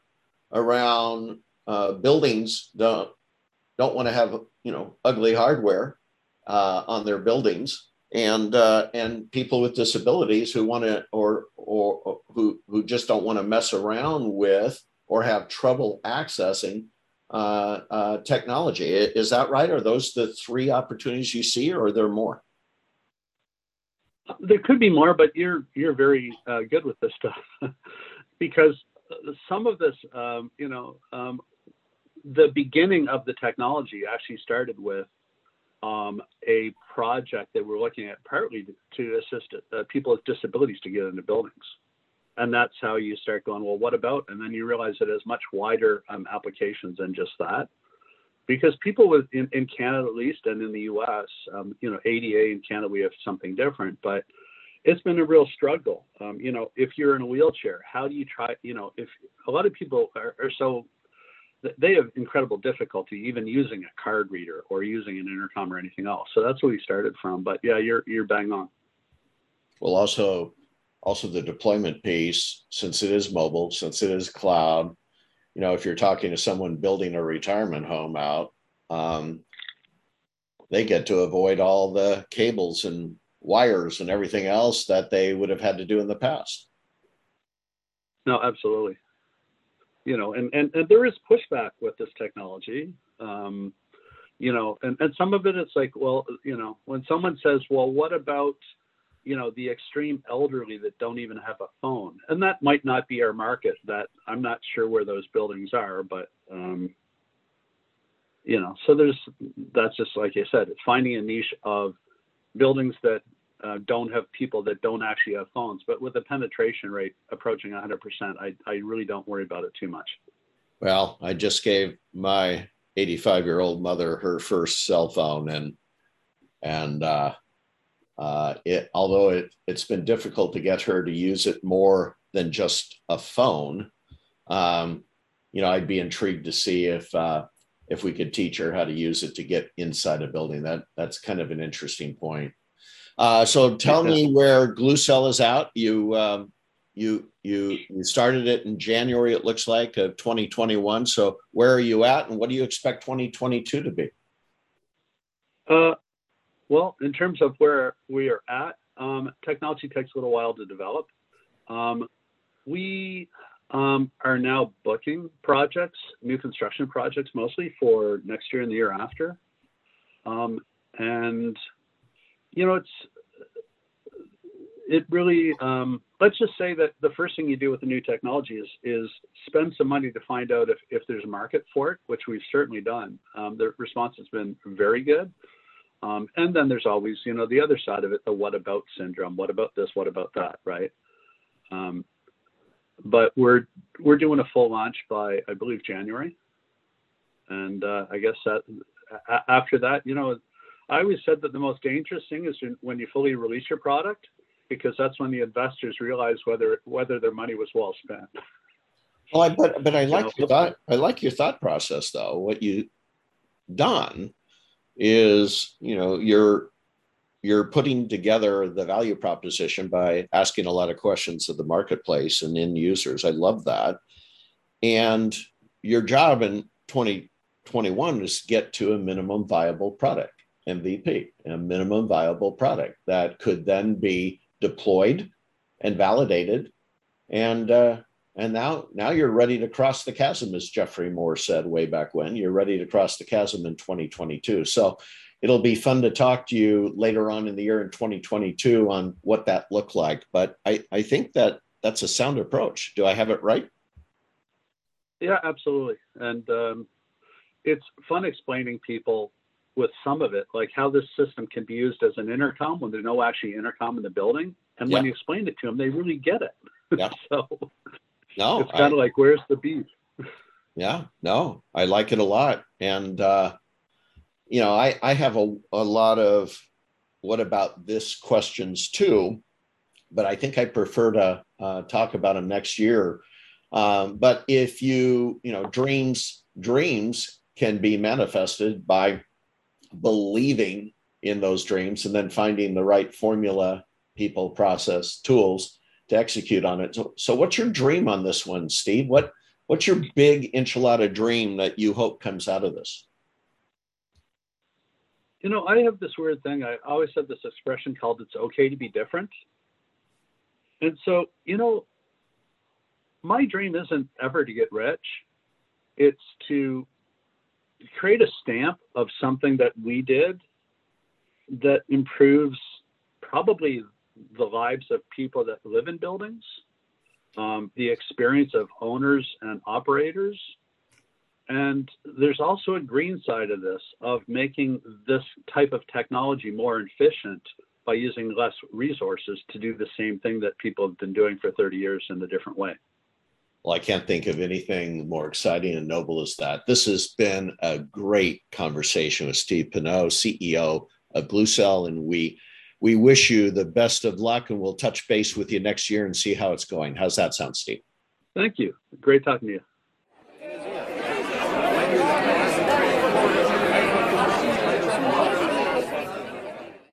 around 0.53 1.39
uh, 1.67 1.93
buildings 1.93 2.69
don't 3.83 3.97
want 3.97 4.09
to 4.09 4.15
have 4.15 4.39
you 4.63 4.73
know 4.73 4.97
ugly 5.05 5.35
hardware 5.35 5.99
uh, 6.47 6.85
on 6.87 7.05
their 7.05 7.19
buildings 7.19 7.91
and 8.15 8.55
uh, 8.55 8.89
and 8.95 9.31
people 9.33 9.61
with 9.61 9.75
disabilities 9.75 10.53
who 10.53 10.65
want 10.65 10.85
to 10.85 11.05
or, 11.13 11.47
or, 11.57 11.95
or 12.05 12.21
who 12.29 12.61
who 12.69 12.85
just 12.85 13.09
don't 13.09 13.25
want 13.25 13.39
to 13.39 13.43
mess 13.55 13.73
around 13.73 14.33
with 14.33 14.81
or 15.09 15.23
have 15.23 15.49
trouble 15.49 16.01
accessing 16.05 16.87
uh, 17.31 17.81
uh, 17.91 18.19
technology. 18.19 18.89
Is 19.23 19.31
that 19.31 19.51
right? 19.51 19.71
Are 19.71 19.81
those 19.81 20.13
the 20.13 20.33
three 20.35 20.71
opportunities 20.71 21.35
you 21.35 21.43
see, 21.43 21.73
or 21.73 21.87
are 21.87 21.93
there 21.93 22.09
more? 22.09 22.43
There 24.41 24.61
could 24.61 24.79
be 24.79 24.91
more, 24.91 25.15
but 25.15 25.35
you're 25.35 25.67
you're 25.75 25.95
very 25.95 26.31
uh, 26.47 26.61
good 26.71 26.85
with 26.85 26.99
this 27.01 27.13
stuff 27.17 27.41
because 28.39 28.77
some 29.49 29.67
of 29.67 29.79
this, 29.79 29.97
um, 30.15 30.51
you 30.59 30.69
know, 30.69 30.97
um, 31.13 31.41
the 32.25 32.49
beginning 32.55 33.09
of 33.09 33.25
the 33.25 33.35
technology 33.41 34.03
actually 34.11 34.39
started 34.39 34.79
with 34.79 35.07
um, 35.83 36.23
a 36.47 36.73
project 36.95 37.53
that 37.55 37.67
we're 37.67 37.79
looking 37.79 38.09
at 38.09 38.23
partly 38.25 38.67
to, 38.97 39.21
assist 39.21 39.55
uh, 39.73 39.83
people 39.89 40.13
with 40.13 40.25
disabilities 40.25 40.79
to 40.85 40.91
get 40.91 41.05
into 41.05 41.23
buildings. 41.23 41.65
And 42.37 42.53
that's 42.53 42.75
how 42.81 42.97
you 42.97 43.17
start 43.17 43.45
going, 43.45 43.65
well, 43.65 43.79
what 43.79 43.93
about? 43.93 44.25
And 44.29 44.41
then 44.41 44.53
you 44.53 44.67
realize 44.67 44.95
it 45.01 45.09
has 45.09 45.21
much 45.27 45.43
wider 45.53 46.03
um, 46.09 46.27
applications 46.33 46.99
than 46.99 47.15
just 47.15 47.33
that. 47.39 47.69
Because 48.47 48.75
people 48.83 49.09
with 49.09 49.27
in, 49.33 49.49
in 49.53 49.67
Canada 49.67 50.07
at 50.09 50.15
least 50.15 50.41
and 50.47 50.63
in 50.63 50.73
the 50.73 50.81
US, 50.83 51.27
um, 51.55 51.77
you 51.81 51.91
know, 51.91 51.99
ADA 52.05 52.51
in 52.51 52.63
Canada 52.67 52.89
we 52.89 53.01
have 53.01 53.13
something 53.25 53.55
different, 53.55 53.99
but 54.03 54.25
it's 54.85 55.01
been 55.03 55.19
a 55.19 55.25
real 55.25 55.47
struggle. 55.55 56.07
Um, 56.21 56.41
you 56.41 56.51
know, 56.53 56.73
if 56.75 56.91
you're 56.97 57.15
in 57.15 57.23
a 57.23 57.27
wheelchair, 57.27 57.81
how 57.91 58.09
do 58.09 58.15
you 58.15 58.25
try? 58.25 58.55
You 58.63 58.75
know, 58.75 58.93
if 58.97 59.09
a 59.47 59.51
lot 59.51 59.67
of 59.67 59.73
people 59.75 60.11
are, 60.17 60.35
are 60.43 60.51
so 60.59 60.87
they 61.79 61.95
have 61.95 62.11
incredible 62.17 62.57
difficulty 62.57 63.17
even 63.17 63.47
using 63.47 63.85
a 63.85 64.03
card 64.03 64.31
reader 64.31 64.65
or 64.69 64.83
using 64.83 65.19
an 65.19 65.27
intercom 65.29 65.73
or 65.73 65.79
anything 65.79 66.07
else. 66.07 66.29
So 66.35 66.43
that's 66.43 66.63
where 66.63 66.73
we 66.73 66.81
started 66.81 67.15
from. 67.21 67.43
But 67.43 67.61
yeah, 67.63 67.79
you're 67.79 68.03
you're 68.07 68.25
bang 68.25 68.53
on. 68.53 68.69
Well, 69.81 69.95
also 69.95 70.55
also 71.03 71.29
the 71.29 71.43
deployment 71.43 72.03
piece, 72.03 72.65
since 72.71 73.03
it 73.03 73.11
is 73.11 73.33
mobile, 73.33 73.71
since 73.71 74.03
it 74.03 74.11
is 74.11 74.29
cloud, 74.29 74.95
you 75.55 75.61
know, 75.61 75.75
if 75.75 75.85
you're 75.85 75.95
talking 75.95 76.31
to 76.31 76.37
someone 76.37 76.77
building 76.77 77.15
a 77.15 77.23
retirement 77.23 77.87
home 77.87 78.17
out, 78.17 78.53
um, 78.91 79.45
they 80.71 80.85
get 80.85 81.07
to 81.07 81.19
avoid 81.19 81.61
all 81.61 81.93
the 81.93 82.25
cables 82.31 82.85
and 82.85 83.17
wires 83.41 84.01
and 84.01 84.11
everything 84.11 84.47
else 84.47 84.87
that 84.87 85.11
they 85.11 85.35
would 85.35 85.51
have 85.51 85.61
had 85.61 85.79
to 85.79 85.85
do 85.85 86.01
in 86.01 86.09
the 86.09 86.15
past. 86.15 86.69
No, 88.25 88.41
absolutely 88.41 88.97
you 90.05 90.17
know, 90.17 90.35
and, 90.35 90.53
and, 90.53 90.75
and 90.75 90.89
there 90.89 91.07
is 91.07 91.15
pushback 91.31 91.71
with 91.81 91.97
this 91.97 92.09
technology. 92.19 92.93
Um, 93.21 93.73
you 94.39 94.53
know, 94.53 94.77
and, 94.83 94.97
and 94.99 95.15
some 95.17 95.35
of 95.35 95.47
it 95.47 95.57
it's 95.57 95.77
like, 95.77 95.93
well, 95.95 96.27
you 96.45 96.57
know, 96.57 96.77
when 96.87 97.05
someone 97.07 97.39
says, 97.45 97.61
well, 97.71 97.91
what 97.91 98.13
about, 98.13 98.57
you 99.23 99.37
know, 99.37 99.53
the 99.55 99.71
extreme 99.71 100.21
elderly 100.29 100.79
that 100.79 100.99
don't 100.99 101.21
even 101.21 101.37
have 101.37 101.61
a 101.61 101.67
phone? 101.81 102.19
And 102.29 102.43
that 102.43 102.61
might 102.61 102.85
not 102.85 103.07
be 103.07 103.23
our 103.23 103.33
market. 103.33 103.77
That 103.85 104.07
I'm 104.27 104.43
not 104.43 104.59
sure 104.75 104.89
where 104.89 105.05
those 105.05 105.25
buildings 105.29 105.71
are, 105.73 106.03
but 106.03 106.29
um, 106.51 106.93
you 108.43 108.61
know, 108.61 108.75
so 108.87 108.97
there's 108.97 109.19
that's 109.73 109.97
just 109.97 110.17
like 110.17 110.33
I 110.35 110.43
said, 110.51 110.69
it's 110.69 110.81
finding 110.85 111.15
a 111.15 111.23
niche 111.23 111.55
of 111.63 111.95
buildings 112.57 112.97
that 113.05 113.21
uh, 113.63 113.79
don't 113.87 114.13
have 114.13 114.31
people 114.33 114.63
that 114.65 114.81
don't 114.83 115.03
actually 115.03 115.35
have 115.35 115.49
phones. 115.55 115.83
But 115.87 116.01
with 116.01 116.17
a 116.17 116.23
penetration 116.23 116.91
rate 116.91 117.15
approaching 117.31 117.71
100%, 117.71 117.99
I, 118.41 118.55
I 118.67 118.75
really 118.77 119.05
don't 119.05 119.27
worry 119.27 119.45
about 119.45 119.65
it 119.65 119.73
too 119.79 119.89
much. 119.89 120.09
Well, 120.81 121.19
I 121.23 121.35
just 121.35 121.63
gave 121.63 121.97
my 122.13 122.69
85 122.97 123.45
year 123.45 123.61
old 123.61 123.83
mother 123.83 124.17
her 124.17 124.39
first 124.39 124.85
cell 124.85 125.09
phone, 125.09 125.49
and 125.49 125.75
and 126.61 127.03
uh, 127.03 127.35
uh, 128.19 128.55
it 128.65 128.91
although 128.93 129.31
it 129.31 129.55
it's 129.67 129.85
been 129.85 130.05
difficult 130.05 130.53
to 130.53 130.61
get 130.61 130.83
her 130.83 131.05
to 131.05 131.13
use 131.13 131.47
it 131.47 131.63
more 131.63 132.17
than 132.33 132.53
just 132.53 133.01
a 133.09 133.19
phone. 133.19 133.91
Um, 134.49 135.05
you 135.53 135.63
know, 135.63 135.71
I'd 135.71 135.87
be 135.87 136.01
intrigued 136.01 136.47
to 136.47 136.53
see 136.53 136.87
if 136.87 137.15
uh, 137.15 137.45
if 137.89 138.03
we 138.03 138.13
could 138.13 138.33
teach 138.33 138.59
her 138.59 138.73
how 138.73 138.85
to 138.85 138.93
use 138.93 139.23
it 139.23 139.35
to 139.37 139.45
get 139.45 139.71
inside 139.77 140.23
a 140.23 140.27
building. 140.27 140.63
That 140.63 140.85
that's 140.97 141.21
kind 141.21 141.41
of 141.41 141.51
an 141.51 141.61
interesting 141.61 142.15
point. 142.15 142.53
Uh, 143.23 143.45
so 143.45 143.77
tell 143.77 144.03
me 144.03 144.33
where 144.33 144.75
Gloocel 144.75 145.29
is 145.29 145.41
out. 145.41 145.71
You 145.77 146.13
um, 146.17 146.53
you 146.93 147.31
you 147.45 147.79
you 147.89 148.03
started 148.03 148.49
it 148.49 148.67
in 148.67 148.81
January. 148.81 149.33
It 149.33 149.45
looks 149.45 149.69
like 149.69 149.97
of 149.97 150.17
2021. 150.17 151.07
So 151.07 151.39
where 151.53 151.73
are 151.73 151.79
you 151.79 152.03
at, 152.03 152.29
and 152.29 152.37
what 152.37 152.49
do 152.49 152.57
you 152.57 152.65
expect 152.65 153.05
2022 153.05 153.85
to 153.85 153.91
be? 153.93 154.11
Uh, 155.69 155.95
well, 156.69 156.97
in 157.01 157.13
terms 157.13 157.41
of 157.41 157.55
where 157.59 157.95
we 158.09 158.29
are 158.29 158.43
at, 158.49 158.75
um, 158.97 159.31
technology 159.45 159.87
takes 159.87 160.11
a 160.17 160.19
little 160.19 160.33
while 160.33 160.53
to 160.55 160.67
develop. 160.67 161.07
Um, 161.69 162.09
we 162.67 163.29
um, 163.71 164.11
are 164.25 164.37
now 164.37 164.73
booking 164.83 165.31
projects, 165.45 165.99
new 166.23 166.39
construction 166.39 166.89
projects 166.89 167.31
mostly 167.37 167.73
for 167.79 168.21
next 168.25 168.53
year 168.53 168.63
and 168.63 168.71
the 168.73 168.75
year 168.75 168.91
after. 168.91 169.39
Um, 170.27 170.59
and, 170.99 171.57
you 172.51 172.67
know, 172.67 172.75
it's, 172.75 172.91
it 174.93 175.07
really, 175.09 175.55
um, 175.63 176.03
let's 176.21 176.39
just 176.39 176.53
say 176.59 176.75
that 176.75 176.93
the 177.01 177.09
first 177.17 177.35
thing 177.35 177.49
you 177.49 177.57
do 177.57 177.71
with 177.71 177.83
a 177.83 177.87
new 177.87 178.03
technology 178.03 178.57
is, 178.57 178.69
is 178.85 179.09
spend 179.47 179.73
some 179.79 179.89
money 179.89 180.11
to 180.13 180.21
find 180.29 180.53
out 180.53 180.69
if, 180.69 180.77
if 180.91 181.03
there's 181.09 181.25
a 181.25 181.29
market 181.29 181.65
for 181.73 181.93
it, 181.93 181.99
which 182.09 182.21
we've 182.29 182.43
certainly 182.53 182.83
done. 182.83 183.19
Um, 183.35 183.57
the 183.57 183.73
response 183.79 184.17
has 184.19 184.29
been 184.29 184.55
very 184.67 185.03
good. 185.03 185.33
Um, 186.03 186.29
and 186.37 186.55
then 186.55 186.69
there's 186.69 186.85
always, 186.85 187.17
you 187.25 187.33
know, 187.33 187.47
the 187.47 187.61
other 187.61 187.79
side 187.83 188.05
of 188.05 188.13
it, 188.13 188.23
the 188.27 188.33
what 188.33 188.55
about 188.55 188.83
syndrome. 188.99 189.35
What 189.35 189.49
about 189.49 189.75
this? 189.75 189.89
What 189.95 190.09
about 190.09 190.31
that? 190.35 190.59
Right. 190.67 190.93
Um, 191.71 192.05
but 193.05 193.33
we're 193.35 193.67
we're 193.99 194.19
doing 194.19 194.41
a 194.41 194.45
full 194.53 194.71
launch 194.71 194.97
by 195.09 195.39
I 195.49 195.55
believe 195.55 195.83
January, 195.85 196.37
and 197.49 197.83
uh, 197.83 198.07
I 198.11 198.19
guess 198.19 198.35
that 198.45 198.63
after 199.49 199.79
that, 199.79 200.03
you 200.05 200.15
know, 200.15 200.39
I 200.91 200.99
always 200.99 201.19
said 201.25 201.41
that 201.41 201.53
the 201.53 201.59
most 201.59 201.83
dangerous 201.83 202.25
thing 202.29 202.47
is 202.47 202.57
when 202.81 202.99
you 202.99 203.07
fully 203.13 203.35
release 203.35 203.65
your 203.71 203.79
product, 203.79 204.27
because 204.77 204.95
that's 204.99 205.19
when 205.21 205.31
the 205.31 205.41
investors 205.41 205.99
realize 206.01 206.39
whether 206.45 206.81
whether 206.85 207.19
their 207.19 207.33
money 207.33 207.55
was 207.55 207.69
well 207.75 207.95
spent. 208.03 208.29
Well, 209.33 209.43
I, 209.43 209.49
but 209.51 209.83
but 209.83 209.95
I 209.95 210.05
like 210.05 210.25
you 210.25 210.31
know, 210.31 210.33
your 210.39 210.49
thought. 210.49 210.77
I 210.89 210.97
like 210.97 211.23
your 211.23 211.33
thought 211.33 211.61
process 211.61 212.11
though. 212.11 212.39
What 212.39 212.63
you 212.63 212.89
done 213.75 214.33
is, 214.97 215.77
you 215.81 215.97
know, 215.97 216.19
you're 216.19 216.71
you're 217.43 217.65
putting 217.65 218.09
together 218.09 218.69
the 218.69 218.85
value 218.85 219.17
proposition 219.17 219.89
by 219.89 220.29
asking 220.33 220.67
a 220.67 220.71
lot 220.71 220.91
of 220.91 220.97
questions 220.97 221.49
of 221.49 221.57
the 221.57 221.65
marketplace 221.65 222.43
and 222.43 222.57
end 222.57 222.79
users. 222.79 223.25
I 223.25 223.31
love 223.31 223.65
that. 223.65 223.97
And 224.83 225.37
your 225.83 226.03
job 226.03 226.43
in 226.43 226.69
2021 226.89 228.23
is 228.23 228.43
to 228.43 228.47
get 228.47 228.73
to 228.75 228.93
a 228.93 228.99
minimum 228.99 229.49
viable 229.49 229.91
product, 229.91 230.35
MVP, 230.69 231.31
a 231.47 231.57
minimum 231.57 232.07
viable 232.07 232.53
product 232.53 232.97
that 233.09 233.41
could 233.41 233.67
then 233.67 233.97
be 233.97 234.41
deployed 234.63 235.31
and 235.83 235.97
validated. 235.97 236.73
And 237.29 237.71
uh, 237.71 238.01
and 238.35 238.55
now 238.55 238.87
now 238.95 239.11
you're 239.11 239.31
ready 239.31 239.59
to 239.59 239.69
cross 239.69 240.05
the 240.05 240.13
chasm, 240.13 240.55
as 240.55 240.71
Geoffrey 240.71 241.11
Moore 241.11 241.37
said 241.37 241.67
way 241.67 241.85
back 241.85 242.15
when. 242.15 242.37
You're 242.37 242.53
ready 242.53 242.79
to 242.79 242.87
cross 242.87 243.19
the 243.19 243.25
chasm 243.25 243.67
in 243.67 243.77
2022. 243.77 244.65
So 244.65 244.97
it'll 245.43 245.61
be 245.61 245.75
fun 245.75 246.01
to 246.03 246.11
talk 246.11 246.47
to 246.47 246.57
you 246.57 246.95
later 246.97 247.31
on 247.31 247.49
in 247.49 247.57
the 247.57 247.65
year 247.65 247.83
in 247.83 247.91
2022 247.91 248.91
on 248.91 249.17
what 249.21 249.47
that 249.47 249.67
looked 249.71 249.95
like. 249.95 250.25
But 250.33 250.57
I, 250.65 250.85
I 250.91 251.03
think 251.03 251.33
that 251.33 251.59
that's 251.83 252.03
a 252.03 252.09
sound 252.09 252.39
approach. 252.39 252.93
Do 252.97 253.05
I 253.05 253.13
have 253.13 253.29
it 253.29 253.43
right? 253.43 253.69
Yeah, 255.21 255.39
absolutely. 255.45 255.97
And 256.17 256.49
um, 256.49 256.87
it's 257.65 257.85
fun 258.09 258.25
explaining 258.25 258.81
people 258.87 259.33
with 259.77 259.91
some 260.05 260.23
of 260.23 260.35
it, 260.35 260.47
like 260.53 260.71
how 260.75 260.91
this 260.91 261.05
system 261.17 261.47
can 261.47 261.65
be 261.65 261.75
used 261.75 262.03
as 262.03 262.13
an 262.17 262.31
intercom 262.31 262.81
when 262.81 262.91
there's 262.91 263.05
no 263.05 263.23
actually 263.23 263.55
intercom 263.55 263.97
in 263.97 264.03
the 264.03 264.11
building. 264.11 264.55
And 264.79 264.91
yeah. 264.91 264.97
when 264.97 265.05
you 265.05 265.11
explain 265.11 265.49
it 265.49 265.57
to 265.61 265.67
them, 265.67 265.77
they 265.77 265.89
really 265.89 266.17
get 266.17 266.43
it. 266.43 266.55
Yeah. 266.97 267.11
so 267.29 267.49
no, 268.37 268.61
it's 268.61 268.73
kind 268.73 268.93
of 268.93 268.99
like, 268.99 269.17
where's 269.17 269.41
the 269.49 269.57
beef? 269.57 269.87
yeah, 270.77 271.05
no, 271.23 271.63
I 271.75 271.85
like 271.85 272.13
it 272.13 272.19
a 272.19 272.25
lot. 272.25 272.65
And, 272.81 273.21
uh, 273.21 273.57
you 274.47 274.61
know, 274.61 274.75
I, 274.75 274.99
I 275.03 275.15
have 275.15 275.37
a, 275.37 275.57
a 275.73 275.83
lot 275.83 276.19
of 276.19 276.59
what 277.23 277.41
about 277.41 277.87
this 277.87 278.17
questions 278.17 278.91
too, 278.91 279.43
but 280.11 280.27
I 280.27 280.37
think 280.37 280.59
I 280.59 280.67
prefer 280.67 281.13
to 281.13 281.43
uh, 281.59 281.83
talk 281.83 282.15
about 282.15 282.35
them 282.35 282.49
next 282.49 282.79
year. 282.79 283.21
Um, 283.73 284.17
but 284.19 284.45
if 284.49 284.83
you, 284.83 285.41
you 285.43 285.53
know, 285.53 285.65
dreams, 285.65 286.45
dreams 286.59 287.41
can 287.57 287.79
be 287.79 287.97
manifested 287.97 288.87
by 288.87 289.23
believing 290.01 290.93
in 291.23 291.41
those 291.41 291.65
dreams 291.65 292.05
and 292.05 292.15
then 292.15 292.31
finding 292.31 292.75
the 292.75 292.85
right 292.85 293.15
formula, 293.15 293.85
people, 294.17 294.51
process, 294.51 295.21
tools 295.21 295.79
to 296.09 296.17
execute 296.17 296.65
on 296.65 296.81
it. 296.81 296.95
So, 296.95 297.15
so 297.17 297.35
what's 297.35 297.59
your 297.59 297.71
dream 297.71 298.09
on 298.09 298.25
this 298.25 298.45
one, 298.45 298.69
Steve? 298.69 299.09
What 299.09 299.33
what's 299.67 299.87
your 299.87 300.03
big 300.15 300.53
enchilada 300.53 301.13
dream 301.13 301.57
that 301.57 301.79
you 301.79 301.95
hope 301.95 302.21
comes 302.21 302.49
out 302.49 302.65
of 302.65 302.75
this? 302.75 303.07
You 305.41 305.51
know, 305.51 305.67
I 305.67 305.79
have 305.83 305.99
this 305.99 306.13
weird 306.19 306.43
thing. 306.43 306.63
I 306.63 306.77
always 306.87 307.11
have 307.17 307.29
this 307.29 307.39
expression 307.45 307.97
called 307.99 308.21
it's 308.21 308.37
okay 308.37 308.69
to 308.69 308.77
be 308.77 308.89
different. 308.89 309.31
And 310.81 310.99
so, 311.05 311.27
you 311.45 311.57
know, 311.57 311.85
my 313.23 313.45
dream 313.47 313.75
isn't 313.75 314.09
ever 314.21 314.45
to 314.45 314.53
get 314.53 314.71
rich. 314.71 315.05
It's 315.97 316.21
to 316.49 316.87
create 317.99 318.23
a 318.23 318.29
stamp 318.43 318.79
of 318.95 319.09
something 319.21 319.57
that 319.59 319.73
we 319.83 320.03
did 320.03 320.41
that 321.63 321.83
improves 321.89 322.59
probably 323.21 323.83
the 324.37 324.45
lives 324.45 324.87
of 324.91 325.01
people 325.11 325.45
that 325.45 325.59
live 325.65 325.89
in 325.89 325.97
buildings, 325.97 326.45
um, 327.37 327.71
the 327.77 327.89
experience 327.89 328.53
of 328.55 328.69
owners 328.81 329.27
and 329.43 329.61
operators, 329.67 330.39
and 331.49 331.91
there's 332.19 332.41
also 332.41 332.77
a 332.77 332.81
green 332.81 333.21
side 333.27 333.51
of 333.51 333.61
this, 333.61 333.83
of 334.01 334.23
making 334.29 334.81
this 335.07 335.23
type 335.53 335.73
of 335.73 335.83
technology 335.93 336.51
more 336.51 336.81
efficient 336.81 337.43
by 337.85 337.95
using 337.95 338.35
less 338.35 338.55
resources 338.73 339.41
to 339.51 339.59
do 339.59 339.77
the 339.77 339.89
same 339.99 340.19
thing 340.21 340.39
that 340.41 340.57
people 340.59 340.87
have 340.87 340.97
been 340.99 341.13
doing 341.13 341.37
for 341.41 341.51
30 341.53 341.77
years 341.77 342.05
in 342.11 342.23
a 342.23 342.27
different 342.27 342.57
way. 342.57 342.75
Well, 343.65 343.75
I 343.75 343.79
can't 343.79 344.07
think 344.07 344.27
of 344.27 344.41
anything 344.41 345.09
more 345.09 345.29
exciting 345.29 345.77
and 345.77 345.87
noble 345.87 346.21
as 346.21 346.35
that. 346.37 346.63
This 346.67 346.87
has 346.87 347.15
been 347.17 347.57
a 347.61 347.79
great 347.79 348.43
conversation 348.51 349.29
with 349.29 349.37
Steve 349.37 349.71
Pineau, 349.73 350.07
CEO 350.07 350.87
of 351.15 351.29
Gloocel, 351.29 351.87
and 351.87 352.03
we 352.03 352.41
we 352.81 352.97
wish 352.97 353.31
you 353.31 353.53
the 353.53 353.65
best 353.65 354.05
of 354.05 354.19
luck, 354.19 354.51
and 354.51 354.59
we'll 354.59 354.75
touch 354.75 355.07
base 355.07 355.37
with 355.37 355.53
you 355.53 355.61
next 355.61 355.89
year 355.89 356.05
and 356.05 356.17
see 356.17 356.35
how 356.35 356.53
it's 356.53 356.65
going. 356.65 356.97
How's 356.97 357.15
that 357.15 357.35
sound, 357.35 357.57
Steve? 357.57 357.81
Thank 358.35 358.59
you. 358.59 358.75
Great 359.01 359.25
talking 359.25 359.49
to 359.49 359.55
you. 359.55 359.61